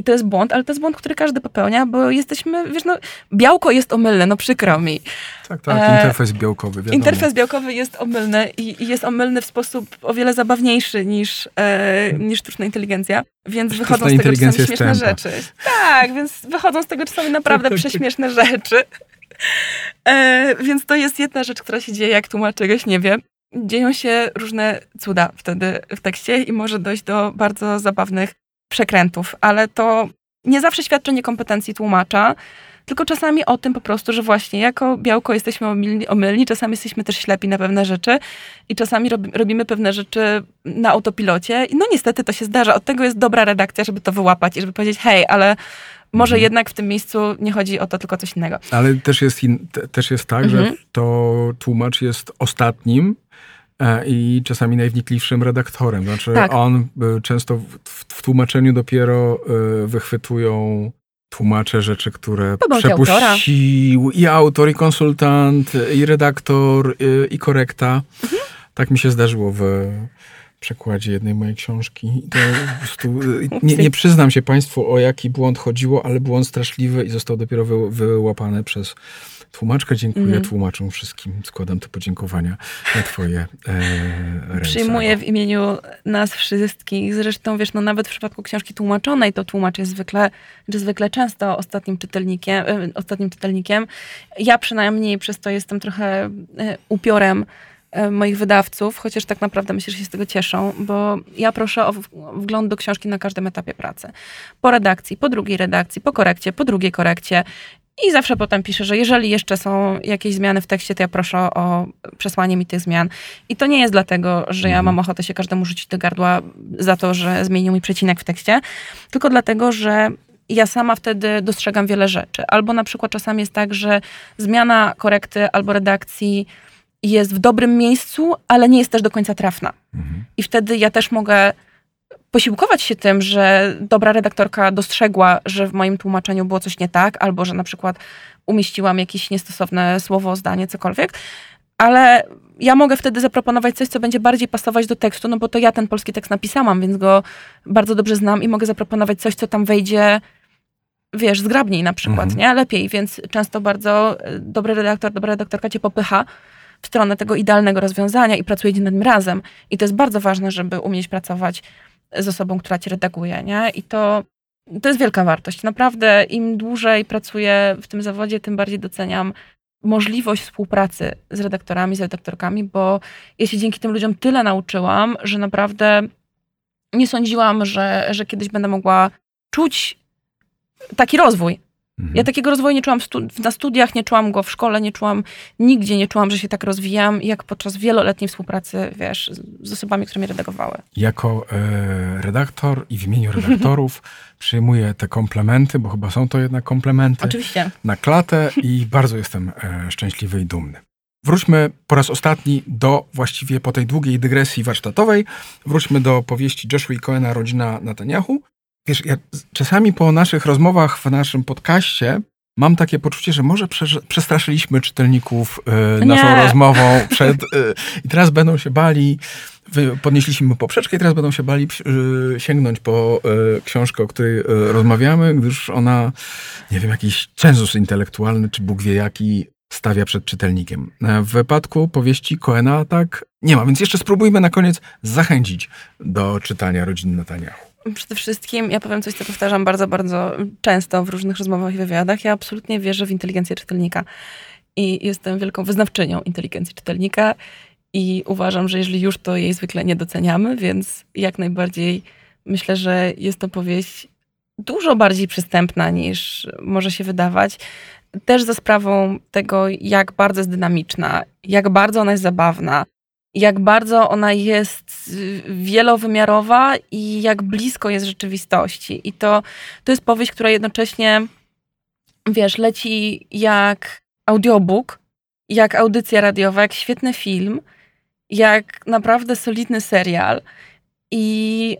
I 0.00 0.04
to 0.04 0.12
jest 0.12 0.24
błąd, 0.24 0.52
ale 0.52 0.64
to 0.64 0.72
jest 0.72 0.80
błąd, 0.80 0.96
który 0.96 1.14
każdy 1.14 1.40
popełnia, 1.40 1.86
bo 1.86 2.10
jesteśmy, 2.10 2.70
wiesz, 2.72 2.84
no, 2.84 2.98
białko 3.32 3.70
jest 3.70 3.92
omylne, 3.92 4.26
no 4.26 4.36
przykro 4.36 4.78
mi. 4.78 5.00
Tak, 5.48 5.60
tak, 5.62 5.76
E, 5.78 5.96
interfejs 5.96 6.32
białkowy, 6.32 6.82
wiadomo. 6.82 6.94
Interfejs 6.96 7.34
białkowy 7.34 7.72
jest 7.74 7.96
omylny 8.02 8.50
i, 8.56 8.82
i 8.82 8.88
jest 8.88 9.04
omylny 9.04 9.42
w 9.42 9.44
sposób 9.44 9.96
o 10.02 10.14
wiele 10.14 10.34
zabawniejszy 10.34 11.06
niż, 11.06 11.48
e, 11.56 12.12
niż 12.12 12.38
sztuczna 12.38 12.64
inteligencja, 12.64 13.22
więc 13.46 13.72
Sztuczna 13.74 13.96
wychodzą 13.96 14.14
z 14.14 14.22
tego 14.22 14.36
czasami 14.36 14.52
śmieszne 14.66 14.76
tępa. 14.76 14.94
rzeczy. 14.94 15.30
Tak, 15.64 16.14
więc 16.14 16.46
wychodzą 16.48 16.82
z 16.82 16.86
tego 16.86 17.04
czasami 17.04 17.30
naprawdę 17.30 17.68
Tak, 17.68 17.72
tak, 17.72 17.82
tak. 17.82 17.90
prześmieszne 17.90 18.30
rzeczy. 18.30 18.76
E, 20.08 20.54
więc 20.60 20.86
to 20.86 20.94
jest 20.96 21.18
jedna 21.18 21.44
rzecz, 21.44 21.62
która 21.62 21.80
się 21.80 21.92
dzieje, 21.92 22.10
jak 22.10 22.28
tłumacz 22.28 22.56
czegoś 22.56 22.86
nie 22.86 23.00
wie. 23.00 23.16
Dzieją 23.56 23.92
się 23.92 24.28
różne 24.38 24.80
cuda 25.00 25.30
wtedy 25.36 25.78
w 25.96 26.00
tekście 26.00 26.42
i 26.42 26.52
może 26.52 26.78
dojść 26.78 27.02
do 27.02 27.32
bardzo 27.36 27.78
zabawnych 27.78 28.32
przekrętów, 28.70 29.34
ale 29.40 29.68
to 29.68 30.08
nie 30.44 30.60
zawsze 30.60 30.82
świadczy 30.82 31.10
o 31.10 31.14
niekompetencji 31.14 31.74
tłumacza, 31.74 32.34
tylko 32.84 33.04
czasami 33.04 33.44
o 33.46 33.58
tym 33.58 33.72
po 33.72 33.80
prostu, 33.80 34.12
że 34.12 34.22
właśnie 34.22 34.60
jako 34.60 34.96
białko 34.96 35.34
jesteśmy 35.34 35.66
omylni, 35.66 36.08
omylni 36.08 36.46
czasami 36.46 36.72
jesteśmy 36.72 37.04
też 37.04 37.16
ślepi 37.16 37.48
na 37.48 37.58
pewne 37.58 37.84
rzeczy 37.84 38.18
i 38.68 38.74
czasami 38.76 39.08
robi, 39.08 39.30
robimy 39.30 39.64
pewne 39.64 39.92
rzeczy 39.92 40.42
na 40.64 40.90
autopilocie. 40.90 41.64
I 41.64 41.76
no 41.76 41.86
niestety 41.92 42.24
to 42.24 42.32
się 42.32 42.44
zdarza. 42.44 42.74
Od 42.74 42.84
tego 42.84 43.04
jest 43.04 43.18
dobra 43.18 43.44
redakcja, 43.44 43.84
żeby 43.84 44.00
to 44.00 44.12
wyłapać 44.12 44.56
i 44.56 44.60
żeby 44.60 44.72
powiedzieć, 44.72 44.98
hej, 44.98 45.24
ale 45.28 45.56
może 46.12 46.34
Mhm. 46.34 46.42
jednak 46.42 46.70
w 46.70 46.72
tym 46.72 46.88
miejscu 46.88 47.18
nie 47.40 47.52
chodzi 47.52 47.80
o 47.80 47.86
to, 47.86 47.98
tylko 47.98 48.16
coś 48.16 48.36
innego. 48.36 48.58
Ale 48.70 48.94
też 48.94 49.22
jest, 49.22 49.42
in, 49.42 49.66
te, 49.72 49.88
też 49.88 50.10
jest 50.10 50.24
tak, 50.24 50.44
Mhm. 50.44 50.64
że 50.66 50.72
to 50.92 51.34
tłumacz 51.58 52.02
jest 52.02 52.32
ostatnim 52.38 53.16
i 54.06 54.42
czasami 54.44 54.76
najwnikliwszym 54.76 55.42
redaktorem. 55.42 56.04
Znaczy 56.04 56.32
Tak. 56.34 56.54
on 56.54 56.86
e, 57.02 57.20
często 57.20 57.56
w, 57.84 58.04
w, 58.08 58.22
tłumaczeniu 58.22 58.72
dopiero 58.72 59.38
e, 59.82 59.86
wychwytują 59.86 60.92
tłumacze 61.28 61.82
rzeczy, 61.82 62.10
które 62.10 62.50
autora. 62.50 62.78
przepuścił 62.78 64.10
i 64.10 64.26
autor, 64.26 64.68
i 64.70 64.74
konsultant, 64.74 65.72
i 65.94 66.06
redaktor, 66.06 66.96
i, 67.30 67.34
i 67.34 67.38
korekta. 67.38 68.02
Mhm. 68.22 68.42
Tak 68.74 68.90
mi 68.90 68.98
się 68.98 69.10
zdarzyło 69.10 69.52
w 69.52 69.90
przekładzie 70.60 71.12
jednej 71.12 71.34
mojej 71.34 71.54
książki. 71.54 72.22
Prostu, 72.78 73.08
e, 73.08 73.58
nie, 73.62 73.76
nie 73.76 73.90
przyznam 73.90 74.30
się 74.30 74.42
Państwu, 74.42 74.92
o 74.92 74.98
jaki 74.98 75.30
błąd 75.30 75.58
chodziło, 75.58 76.06
ale 76.06 76.20
błąd 76.20 76.46
straszliwy 76.46 77.04
i 77.04 77.10
został 77.10 77.36
dopiero 77.36 77.64
wy, 77.64 77.90
wyłapany 77.90 78.64
przez 78.64 78.94
tłumaczkę. 79.52 79.96
Dziękuję 79.96 80.26
Mhm. 80.26 80.44
tłumaczom 80.44 80.90
wszystkim. 80.90 81.32
Składam 81.44 81.80
te 81.80 81.88
podziękowania 81.88 82.56
na 82.94 83.02
Twoje 83.02 83.46
e, 83.68 83.72
ręce. 84.48 84.60
Przyjmuję 84.60 85.16
w 85.16 85.24
imieniu 85.24 85.78
nas 86.04 86.34
wszystkich. 86.34 87.14
Zresztą, 87.14 87.58
wiesz, 87.58 87.72
no 87.72 87.80
nawet 87.80 88.08
w 88.08 88.10
przypadku 88.10 88.42
książki 88.42 88.74
tłumaczonej, 88.74 89.32
to 89.32 89.44
tłumacz 89.44 89.78
jest 89.78 89.90
zwykle, 89.90 90.30
czy 90.72 90.78
zwykle 90.78 91.10
często 91.10 91.56
ostatnim 91.56 91.98
czytelnikiem, 91.98 92.64
e, 92.66 92.88
ostatnim 92.94 93.30
czytelnikiem. 93.30 93.86
Ja 94.38 94.58
przynajmniej 94.58 95.18
przez 95.18 95.38
to 95.40 95.50
jestem 95.50 95.80
trochę 95.80 96.30
e, 96.58 96.78
upiorem 96.88 97.46
e, 97.90 98.10
moich 98.10 98.38
wydawców, 98.38 98.96
chociaż 98.96 99.24
tak 99.24 99.40
naprawdę 99.40 99.74
myślę, 99.74 99.92
że 99.92 99.98
się 99.98 100.04
z 100.04 100.08
tego 100.08 100.26
cieszą, 100.26 100.72
bo 100.78 101.18
ja 101.36 101.52
proszę 101.52 101.86
o 101.86 101.92
wgląd 102.34 102.68
do 102.68 102.76
książki 102.76 103.08
na 103.08 103.18
każdym 103.18 103.46
etapie 103.46 103.74
pracy. 103.74 104.12
Po 104.60 104.70
redakcji, 104.70 105.16
po 105.16 105.28
drugiej 105.28 105.56
redakcji, 105.56 106.02
po 106.02 106.12
korekcie, 106.12 106.52
po 106.52 106.64
drugiej 106.64 106.92
korekcie. 106.92 107.44
I 108.06 108.12
zawsze 108.12 108.36
potem 108.36 108.62
piszę, 108.62 108.84
że 108.84 108.96
jeżeli 108.96 109.30
jeszcze 109.30 109.56
są 109.56 109.98
jakieś 110.04 110.34
zmiany 110.34 110.60
w 110.60 110.66
tekście, 110.66 110.94
to 110.94 111.02
ja 111.02 111.08
proszę 111.08 111.38
o 111.38 111.86
przesłanie 112.18 112.56
mi 112.56 112.66
tych 112.66 112.80
zmian. 112.80 113.08
I 113.48 113.56
to 113.56 113.66
nie 113.66 113.80
jest 113.80 113.92
dlatego, 113.92 114.46
że 114.48 114.68
ja 114.68 114.82
mam 114.82 114.98
ochotę 114.98 115.22
się 115.22 115.34
każdemu 115.34 115.64
rzucić 115.64 115.86
do 115.86 115.98
gardła 115.98 116.40
za 116.78 116.96
to, 116.96 117.14
że 117.14 117.44
zmienił 117.44 117.72
mi 117.72 117.80
przecinek 117.80 118.20
w 118.20 118.24
tekście, 118.24 118.60
tylko 119.10 119.30
dlatego, 119.30 119.72
że 119.72 120.08
ja 120.48 120.66
sama 120.66 120.96
wtedy 120.96 121.42
dostrzegam 121.42 121.86
wiele 121.86 122.08
rzeczy. 122.08 122.44
Albo 122.48 122.72
na 122.72 122.84
przykład 122.84 123.12
czasami 123.12 123.40
jest 123.40 123.52
tak, 123.52 123.74
że 123.74 124.00
zmiana 124.38 124.94
korekty 124.98 125.50
albo 125.50 125.72
redakcji 125.72 126.46
jest 127.02 127.34
w 127.34 127.38
dobrym 127.38 127.78
miejscu, 127.78 128.34
ale 128.48 128.68
nie 128.68 128.78
jest 128.78 128.90
też 128.90 129.02
do 129.02 129.10
końca 129.10 129.34
trafna. 129.34 129.72
Mhm. 129.94 130.24
I 130.36 130.42
wtedy 130.42 130.76
ja 130.76 130.90
też 130.90 131.10
mogę 131.10 131.52
posiłkować 132.30 132.82
się 132.82 132.96
tym, 132.96 133.22
że 133.22 133.76
dobra 133.80 134.12
redaktorka 134.12 134.70
dostrzegła, 134.70 135.40
że 135.46 135.66
w 135.66 135.72
moim 135.72 135.98
tłumaczeniu 135.98 136.44
było 136.44 136.60
coś 136.60 136.78
nie 136.78 136.88
tak, 136.88 137.16
albo 137.22 137.44
że 137.44 137.54
na 137.54 137.64
przykład 137.64 137.98
umieściłam 138.46 138.98
jakieś 138.98 139.30
niestosowne 139.30 140.00
słowo, 140.00 140.36
zdanie, 140.36 140.66
cokolwiek, 140.66 141.12
ale 141.78 142.22
ja 142.60 142.74
mogę 142.74 142.96
wtedy 142.96 143.20
zaproponować 143.20 143.76
coś, 143.76 143.88
co 143.88 144.00
będzie 144.00 144.20
bardziej 144.20 144.48
pasować 144.48 144.86
do 144.86 144.96
tekstu, 144.96 145.28
no 145.28 145.38
bo 145.38 145.48
to 145.48 145.58
ja 145.58 145.72
ten 145.72 145.88
polski 145.88 146.12
tekst 146.12 146.30
napisałam, 146.30 146.80
więc 146.80 146.96
go 146.96 147.22
bardzo 147.66 147.94
dobrze 147.94 148.16
znam 148.16 148.42
i 148.42 148.48
mogę 148.48 148.66
zaproponować 148.66 149.20
coś, 149.20 149.34
co 149.34 149.46
tam 149.46 149.64
wejdzie 149.64 150.20
wiesz, 151.14 151.40
zgrabniej 151.40 151.82
na 151.82 151.92
przykład, 151.92 152.30
mhm. 152.32 152.38
nie? 152.38 152.54
Lepiej, 152.54 152.88
więc 152.88 153.20
często 153.30 153.60
bardzo 153.60 154.20
e, 154.20 154.38
dobry 154.38 154.74
redaktor, 154.74 155.12
dobra 155.12 155.32
redaktorka 155.32 155.68
cię 155.68 155.80
popycha 155.80 156.24
w 156.82 156.86
stronę 156.86 157.16
tego 157.16 157.34
idealnego 157.34 157.80
rozwiązania 157.80 158.36
i 158.36 158.44
pracujecie 158.44 158.80
nad 158.80 158.94
nim 158.94 159.02
razem. 159.02 159.42
I 159.70 159.78
to 159.78 159.84
jest 159.84 159.94
bardzo 159.94 160.20
ważne, 160.20 160.50
żeby 160.50 160.80
umieć 160.80 161.08
pracować 161.08 161.62
z 162.18 162.28
osobą, 162.28 162.58
która 162.58 162.78
cię 162.78 162.90
redaguje, 162.90 163.42
nie? 163.42 163.70
I 163.74 163.82
to, 163.82 164.24
to 164.82 164.88
jest 164.88 165.00
wielka 165.00 165.24
wartość. 165.24 165.62
Naprawdę 165.62 166.24
im 166.24 166.56
dłużej 166.56 167.04
pracuję 167.04 167.76
w 167.82 167.88
tym 167.88 168.02
zawodzie, 168.02 168.40
tym 168.40 168.56
bardziej 168.56 168.78
doceniam 168.78 169.32
możliwość 169.82 170.42
współpracy 170.42 171.14
z 171.30 171.40
redaktorami, 171.40 171.96
z 171.96 172.00
redaktorkami, 172.00 172.64
bo 172.64 173.00
ja 173.38 173.46
się 173.46 173.58
dzięki 173.58 173.80
tym 173.80 173.92
ludziom 173.92 174.14
tyle 174.14 174.42
nauczyłam, 174.42 175.16
że 175.22 175.38
naprawdę 175.38 176.02
nie 176.92 177.06
sądziłam, 177.06 177.64
że, 177.64 178.08
że 178.10 178.26
kiedyś 178.26 178.48
będę 178.48 178.68
mogła 178.68 179.10
czuć 179.50 179.98
taki 180.96 181.16
rozwój. 181.16 181.60
Mhm. 182.00 182.16
Ja 182.16 182.24
takiego 182.24 182.50
rozwoju 182.50 182.74
nie 182.74 182.82
czułam 182.82 183.00
stu 183.00 183.20
na 183.44 183.50
studiach, 183.50 183.94
nie 183.94 184.04
czułam 184.04 184.32
go 184.32 184.42
w 184.42 184.50
szkole, 184.50 184.80
nie 184.80 184.92
czułam 184.92 185.24
nigdzie, 185.58 185.96
nie 185.96 186.08
czułam, 186.08 186.30
że 186.30 186.38
się 186.38 186.48
tak 186.48 186.64
rozwijam, 186.64 187.22
jak 187.22 187.44
podczas 187.44 187.76
wieloletniej 187.76 188.28
współpracy, 188.28 188.92
wiesz, 188.96 189.30
z 189.62 189.72
osobami, 189.72 190.06
które 190.06 190.18
mnie 190.18 190.26
redagowały. 190.26 190.78
Jako 190.96 191.46
e, 191.52 192.22
redaktor 192.22 192.86
i 192.90 192.98
w 192.98 193.06
imieniu 193.06 193.32
redaktorów 193.32 194.02
przyjmuję 194.38 194.94
te 194.94 195.08
komplementy, 195.08 195.78
bo 195.78 195.88
chyba 195.88 196.10
są 196.10 196.28
to 196.28 196.38
jednak 196.38 196.64
komplementy. 196.64 197.24
Oczywiście. 197.24 197.70
Na 197.84 197.96
klatę 197.96 198.50
i 198.62 198.86
bardzo 198.90 199.16
jestem 199.16 199.52
e, 199.62 199.90
szczęśliwy 199.90 200.40
i 200.40 200.46
dumny. 200.46 200.80
Wróćmy 201.24 201.70
po 201.86 201.94
raz 201.94 202.10
ostatni 202.10 202.62
do 202.66 203.08
właściwie 203.14 203.60
po 203.60 203.72
tej 203.72 203.86
długiej 203.86 204.18
dygresji 204.18 204.62
warsztatowej. 204.62 205.24
Wróćmy 205.66 206.00
do 206.00 206.22
powieści 206.22 206.68
Joshua 206.72 206.96
Coena 206.98 207.32
Rodzina 207.32 207.78
Netanyahu. 207.82 208.42
Wiesz, 208.86 209.04
ja 209.04 209.16
czasami 209.52 209.92
po 209.92 210.12
naszych 210.12 210.46
rozmowach 210.46 210.98
w 210.98 211.06
naszym 211.06 211.44
podcaście 211.44 212.20
mam 212.56 212.76
takie 212.76 212.98
poczucie, 212.98 213.32
że 213.32 213.42
może 213.42 213.68
przestraszyliśmy 214.08 214.80
czytelników 214.80 215.60
y, 216.02 216.06
naszą 216.06 216.42
rozmową 216.42 217.00
przed. 217.10 217.42
Y, 217.42 217.74
I 218.04 218.08
teraz 218.08 218.30
będą 218.30 218.56
się 218.56 218.70
bali. 218.70 219.18
Podnieśliśmy 220.02 220.56
poprzeczkę 220.56 220.96
i 220.96 220.98
teraz 220.98 221.14
będą 221.14 221.30
się 221.30 221.42
bali 221.42 221.68
y, 222.36 222.40
sięgnąć 222.40 222.80
po 222.80 223.20
książkę, 223.64 224.02
o 224.02 224.06
której 224.06 224.42
rozmawiamy, 224.46 225.34
gdyż 225.34 225.70
ona, 225.70 226.12
nie 226.70 226.80
wiem, 226.80 226.90
jakiś 226.90 227.28
cenzus 227.36 227.74
intelektualny, 227.74 228.48
czy 228.48 228.62
Bóg 228.62 228.82
wie 228.82 228.94
jaki, 228.94 229.46
stawia 229.72 230.04
przed 230.04 230.24
czytelnikiem. 230.24 230.90
W 231.00 231.32
wypadku 231.32 231.88
powieści 231.88 232.38
Koena 232.38 232.84
tak 232.84 233.24
nie 233.42 233.56
ma, 233.56 233.66
więc 233.66 233.80
jeszcze 233.80 233.98
spróbujmy 233.98 234.40
na 234.40 234.50
koniec 234.50 234.80
zachęcić 235.02 235.70
do 236.00 236.40
czytania 236.40 236.84
Rodziny 236.84 237.16
Netanyahu. 237.16 237.69
Przede 237.94 238.14
wszystkim, 238.14 238.70
ja 238.70 238.80
powiem 238.80 239.02
coś, 239.02 239.14
co 239.14 239.24
powtarzam 239.24 239.64
bardzo, 239.64 239.86
bardzo 239.86 240.36
często 240.60 241.04
w 241.04 241.08
różnych 241.08 241.38
rozmowach 241.38 241.74
i 241.74 241.76
wywiadach. 241.76 242.24
Ja 242.24 242.32
absolutnie 242.32 242.80
wierzę 242.80 243.06
w 243.06 243.10
inteligencję 243.10 243.56
czytelnika. 243.56 244.04
I 244.76 245.06
jestem 245.06 245.38
wielką 245.38 245.64
wyznawczynią 245.64 246.20
inteligencji 246.20 246.74
czytelnika. 246.74 247.34
I 247.92 248.22
uważam, 248.26 248.68
że 248.68 248.78
jeżeli 248.78 249.00
już, 249.00 249.18
to 249.18 249.36
jej 249.36 249.52
zwykle 249.52 249.84
nie 249.84 249.96
doceniamy, 249.96 250.56
więc 250.56 251.04
jak 251.14 251.38
najbardziej 251.38 252.02
myślę, 252.46 252.76
że 252.76 253.12
jest 253.16 253.38
to 253.38 253.48
powieść 253.48 254.08
dużo 254.58 254.96
bardziej 254.96 255.28
przystępna 255.28 255.90
niż 255.90 256.48
może 256.62 256.90
się 256.90 257.04
wydawać. 257.04 257.58
Też 258.24 258.42
za 258.42 258.54
sprawą 258.54 259.18
tego, 259.30 259.68
jak 259.68 260.12
bardzo 260.12 260.40
jest 260.40 260.50
dynamiczna, 260.50 261.22
jak 261.44 261.68
bardzo 261.68 262.00
ona 262.00 262.10
jest 262.10 262.22
zabawna, 262.22 262.84
jak 263.34 263.60
bardzo 263.60 264.08
ona 264.08 264.32
jest 264.32 265.10
y, 265.12 265.42
wielowymiarowa 265.48 266.74
i 266.90 267.22
jak 267.22 267.42
blisko 267.42 267.90
jest 267.90 268.06
rzeczywistości. 268.06 269.08
I 269.08 269.12
to, 269.12 269.42
to 269.84 269.92
jest 269.92 270.04
powieść, 270.04 270.32
która 270.32 270.50
jednocześnie, 270.50 271.26
wiesz, 272.30 272.58
leci 272.58 273.26
jak 273.30 274.02
audiobook, 274.26 274.98
jak 275.48 275.74
audycja 275.74 276.20
radiowa, 276.20 276.62
jak 276.62 276.72
świetny 276.72 277.12
film, 277.14 277.60
jak 278.30 278.86
naprawdę 278.86 279.36
solidny 279.36 279.80
serial. 279.80 280.42
I 281.10 281.76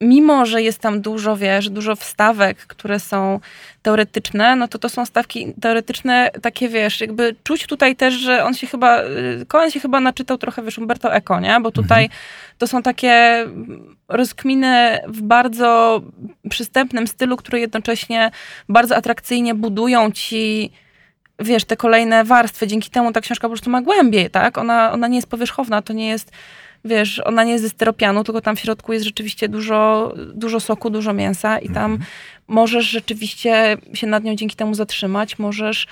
mimo, 0.00 0.46
że 0.46 0.62
jest 0.62 0.78
tam 0.78 1.00
dużo, 1.00 1.36
wiesz, 1.36 1.70
dużo 1.70 1.96
wstawek, 1.96 2.58
które 2.58 3.00
są 3.00 3.40
teoretyczne, 3.82 4.56
no 4.56 4.68
to 4.68 4.78
to 4.78 4.88
są 4.88 5.06
stawki 5.06 5.54
teoretyczne 5.60 6.30
takie, 6.42 6.68
wiesz, 6.68 7.00
jakby 7.00 7.36
czuć 7.44 7.66
tutaj 7.66 7.96
też, 7.96 8.14
że 8.14 8.44
on 8.44 8.54
się 8.54 8.66
chyba, 8.66 9.00
Cohen 9.48 9.68
y, 9.68 9.72
się 9.72 9.80
chyba 9.80 10.00
naczytał 10.00 10.38
trochę, 10.38 10.62
wiesz, 10.62 10.78
Umberto 10.78 11.14
Eco, 11.14 11.40
nie? 11.40 11.60
Bo 11.60 11.70
tutaj 11.70 12.04
mhm. 12.04 12.20
to 12.58 12.66
są 12.66 12.82
takie 12.82 13.46
rozkminy 14.08 14.98
w 15.08 15.22
bardzo 15.22 16.02
przystępnym 16.50 17.06
stylu, 17.06 17.36
które 17.36 17.60
jednocześnie 17.60 18.30
bardzo 18.68 18.96
atrakcyjnie 18.96 19.54
budują 19.54 20.10
ci 20.12 20.72
wiesz, 21.38 21.64
te 21.64 21.76
kolejne 21.76 22.24
warstwy. 22.24 22.66
Dzięki 22.66 22.90
temu 22.90 23.12
ta 23.12 23.20
książka 23.20 23.48
po 23.48 23.50
prostu 23.50 23.70
ma 23.70 23.82
głębiej, 23.82 24.30
tak? 24.30 24.58
Ona, 24.58 24.92
ona 24.92 25.08
nie 25.08 25.16
jest 25.16 25.28
powierzchowna, 25.28 25.82
to 25.82 25.92
nie 25.92 26.08
jest 26.08 26.32
wiesz, 26.86 27.20
ona 27.24 27.44
nie 27.44 27.52
jest 27.52 27.64
ze 27.64 27.70
styropianu, 27.70 28.24
tylko 28.24 28.40
tam 28.40 28.56
w 28.56 28.60
środku 28.60 28.92
jest 28.92 29.04
rzeczywiście 29.04 29.48
dużo, 29.48 30.12
dużo 30.34 30.60
soku, 30.60 30.90
dużo 30.90 31.12
mięsa 31.12 31.58
i 31.58 31.68
tam 31.68 31.92
mhm. 31.92 32.10
możesz 32.48 32.84
rzeczywiście 32.84 33.76
się 33.94 34.06
nad 34.06 34.24
nią 34.24 34.34
dzięki 34.34 34.56
temu 34.56 34.74
zatrzymać, 34.74 35.38
możesz 35.38 35.86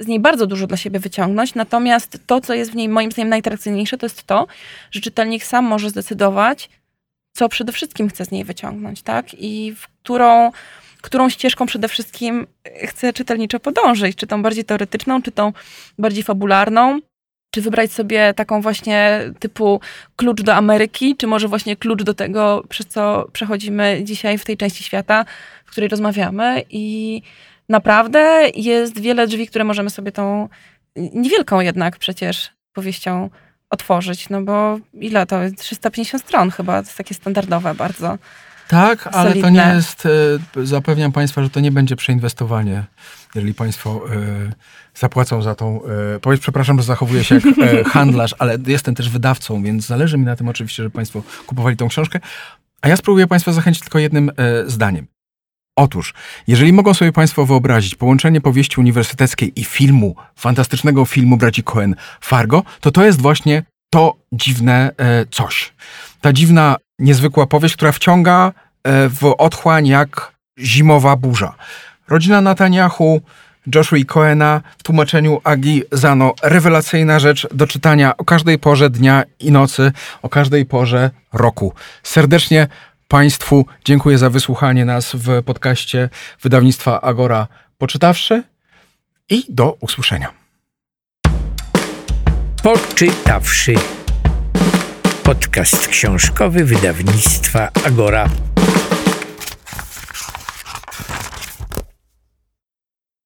z 0.00 0.06
niej 0.06 0.20
bardzo 0.20 0.46
dużo 0.46 0.66
dla 0.66 0.76
siebie 0.76 1.00
wyciągnąć. 1.00 1.54
Natomiast 1.54 2.18
to, 2.26 2.40
co 2.40 2.54
jest 2.54 2.72
w 2.72 2.74
niej 2.74 2.88
moim 2.88 3.12
zdaniem 3.12 3.28
najatrakcyjniejsze, 3.28 3.98
to 3.98 4.06
jest 4.06 4.24
to, 4.24 4.46
że 4.90 5.00
czytelnik 5.00 5.44
sam 5.44 5.64
może 5.64 5.90
zdecydować, 5.90 6.70
co 7.32 7.48
przede 7.48 7.72
wszystkim 7.72 8.08
chce 8.08 8.24
z 8.24 8.30
niej 8.30 8.44
wyciągnąć, 8.44 9.02
tak? 9.02 9.34
I 9.34 9.72
w 9.76 9.88
którą, 9.88 10.52
którą 11.00 11.28
ścieżką 11.28 11.66
przede 11.66 11.88
wszystkim 11.88 12.46
chce 12.82 13.12
czytelniczo 13.12 13.60
podążyć. 13.60 14.16
Czy 14.16 14.26
tą 14.26 14.42
bardziej 14.42 14.64
teoretyczną, 14.64 15.22
czy 15.22 15.32
tą 15.32 15.52
bardziej 15.98 16.22
fabularną 16.22 17.00
czy 17.50 17.62
wybrać 17.62 17.92
sobie 17.92 18.34
taką 18.34 18.60
właśnie 18.60 19.20
typu 19.38 19.80
klucz 20.16 20.42
do 20.42 20.54
Ameryki, 20.54 21.16
czy 21.16 21.26
może 21.26 21.48
właśnie 21.48 21.76
klucz 21.76 22.02
do 22.02 22.14
tego, 22.14 22.64
przez 22.68 22.86
co 22.86 23.28
przechodzimy 23.32 24.00
dzisiaj 24.04 24.38
w 24.38 24.44
tej 24.44 24.56
części 24.56 24.84
świata, 24.84 25.24
w 25.64 25.70
której 25.70 25.88
rozmawiamy. 25.88 26.62
I 26.70 27.22
naprawdę 27.68 28.50
jest 28.54 29.00
wiele 29.00 29.26
drzwi, 29.26 29.46
które 29.46 29.64
możemy 29.64 29.90
sobie 29.90 30.12
tą 30.12 30.48
niewielką 30.96 31.60
jednak 31.60 31.98
przecież 31.98 32.50
powieścią 32.72 33.30
otworzyć, 33.70 34.28
no 34.28 34.42
bo 34.42 34.78
ile 34.94 35.26
to? 35.26 35.36
350 35.56 36.22
stron 36.24 36.50
chyba, 36.50 36.72
to 36.82 36.86
jest 36.86 36.96
takie 36.96 37.14
standardowe 37.14 37.74
bardzo. 37.74 38.18
Tak, 38.68 39.06
ale 39.12 39.30
solidne. 39.30 39.42
to 39.42 39.50
nie 39.50 39.74
jest, 39.74 40.08
e, 40.56 40.66
zapewniam 40.66 41.12
Państwa, 41.12 41.42
że 41.42 41.50
to 41.50 41.60
nie 41.60 41.70
będzie 41.70 41.96
przeinwestowanie, 41.96 42.84
jeżeli 43.34 43.54
Państwo 43.54 44.02
e, 44.14 44.52
zapłacą 44.94 45.42
za 45.42 45.54
tą, 45.54 45.80
e, 46.16 46.20
powiedz, 46.20 46.40
przepraszam, 46.40 46.78
że 46.78 46.82
zachowuję 46.82 47.24
się 47.24 47.34
jak 47.34 47.88
handlarz, 47.92 48.34
ale 48.38 48.58
jestem 48.66 48.94
też 48.94 49.10
wydawcą, 49.10 49.62
więc 49.62 49.86
zależy 49.86 50.18
mi 50.18 50.24
na 50.24 50.36
tym 50.36 50.48
oczywiście, 50.48 50.82
żeby 50.82 50.94
Państwo 50.94 51.22
kupowali 51.46 51.76
tą 51.76 51.88
książkę. 51.88 52.20
A 52.82 52.88
ja 52.88 52.96
spróbuję 52.96 53.26
Państwa 53.26 53.52
zachęcić 53.52 53.82
tylko 53.82 53.98
jednym 53.98 54.32
zdaniem. 54.66 55.06
Otóż, 55.76 56.14
jeżeli 56.46 56.72
mogą 56.72 56.94
sobie 56.94 57.12
Państwo 57.12 57.46
wyobrazić 57.46 57.94
połączenie 57.94 58.40
powieści 58.40 58.80
uniwersyteckiej 58.80 59.60
i 59.60 59.64
filmu, 59.64 60.16
fantastycznego 60.36 61.04
filmu 61.04 61.36
braci 61.36 61.62
Cohen 61.62 61.94
Fargo, 62.20 62.62
to 62.80 62.90
to 62.90 63.04
jest 63.04 63.20
właśnie 63.20 63.62
to 63.90 64.16
dziwne 64.32 64.90
coś. 65.30 65.72
Ta 66.20 66.32
dziwna 66.32 66.76
niezwykła 66.98 67.46
powieść, 67.46 67.76
która 67.76 67.92
wciąga 67.92 68.52
e, 68.84 69.08
w 69.08 69.34
otchłań 69.38 69.86
jak 69.86 70.32
zimowa 70.58 71.16
burza. 71.16 71.54
Rodzina 72.08 72.40
Netanyahu 72.40 73.20
Joshua 73.74 73.98
Coena 74.06 74.60
w 74.78 74.82
tłumaczeniu 74.82 75.40
Agi 75.44 75.82
Zano. 75.92 76.34
Rewelacyjna 76.42 77.18
rzecz 77.18 77.46
do 77.54 77.66
czytania 77.66 78.16
o 78.16 78.24
każdej 78.24 78.58
porze 78.58 78.90
dnia 78.90 79.24
i 79.40 79.52
nocy, 79.52 79.92
o 80.22 80.28
każdej 80.28 80.66
porze 80.66 81.10
roku. 81.32 81.72
Serdecznie 82.02 82.68
Państwu 83.08 83.66
dziękuję 83.84 84.18
za 84.18 84.30
wysłuchanie 84.30 84.84
nas 84.84 85.12
w 85.14 85.42
podcaście 85.42 86.08
wydawnictwa 86.42 87.00
Agora 87.00 87.46
Poczytawszy 87.78 88.42
i 89.30 89.44
do 89.48 89.76
usłyszenia. 89.80 90.32
Poczytawszy. 92.62 93.74
Podcast 95.28 95.88
książkowy 95.88 96.64
wydawnictwa 96.64 97.68
Agora. 97.86 98.28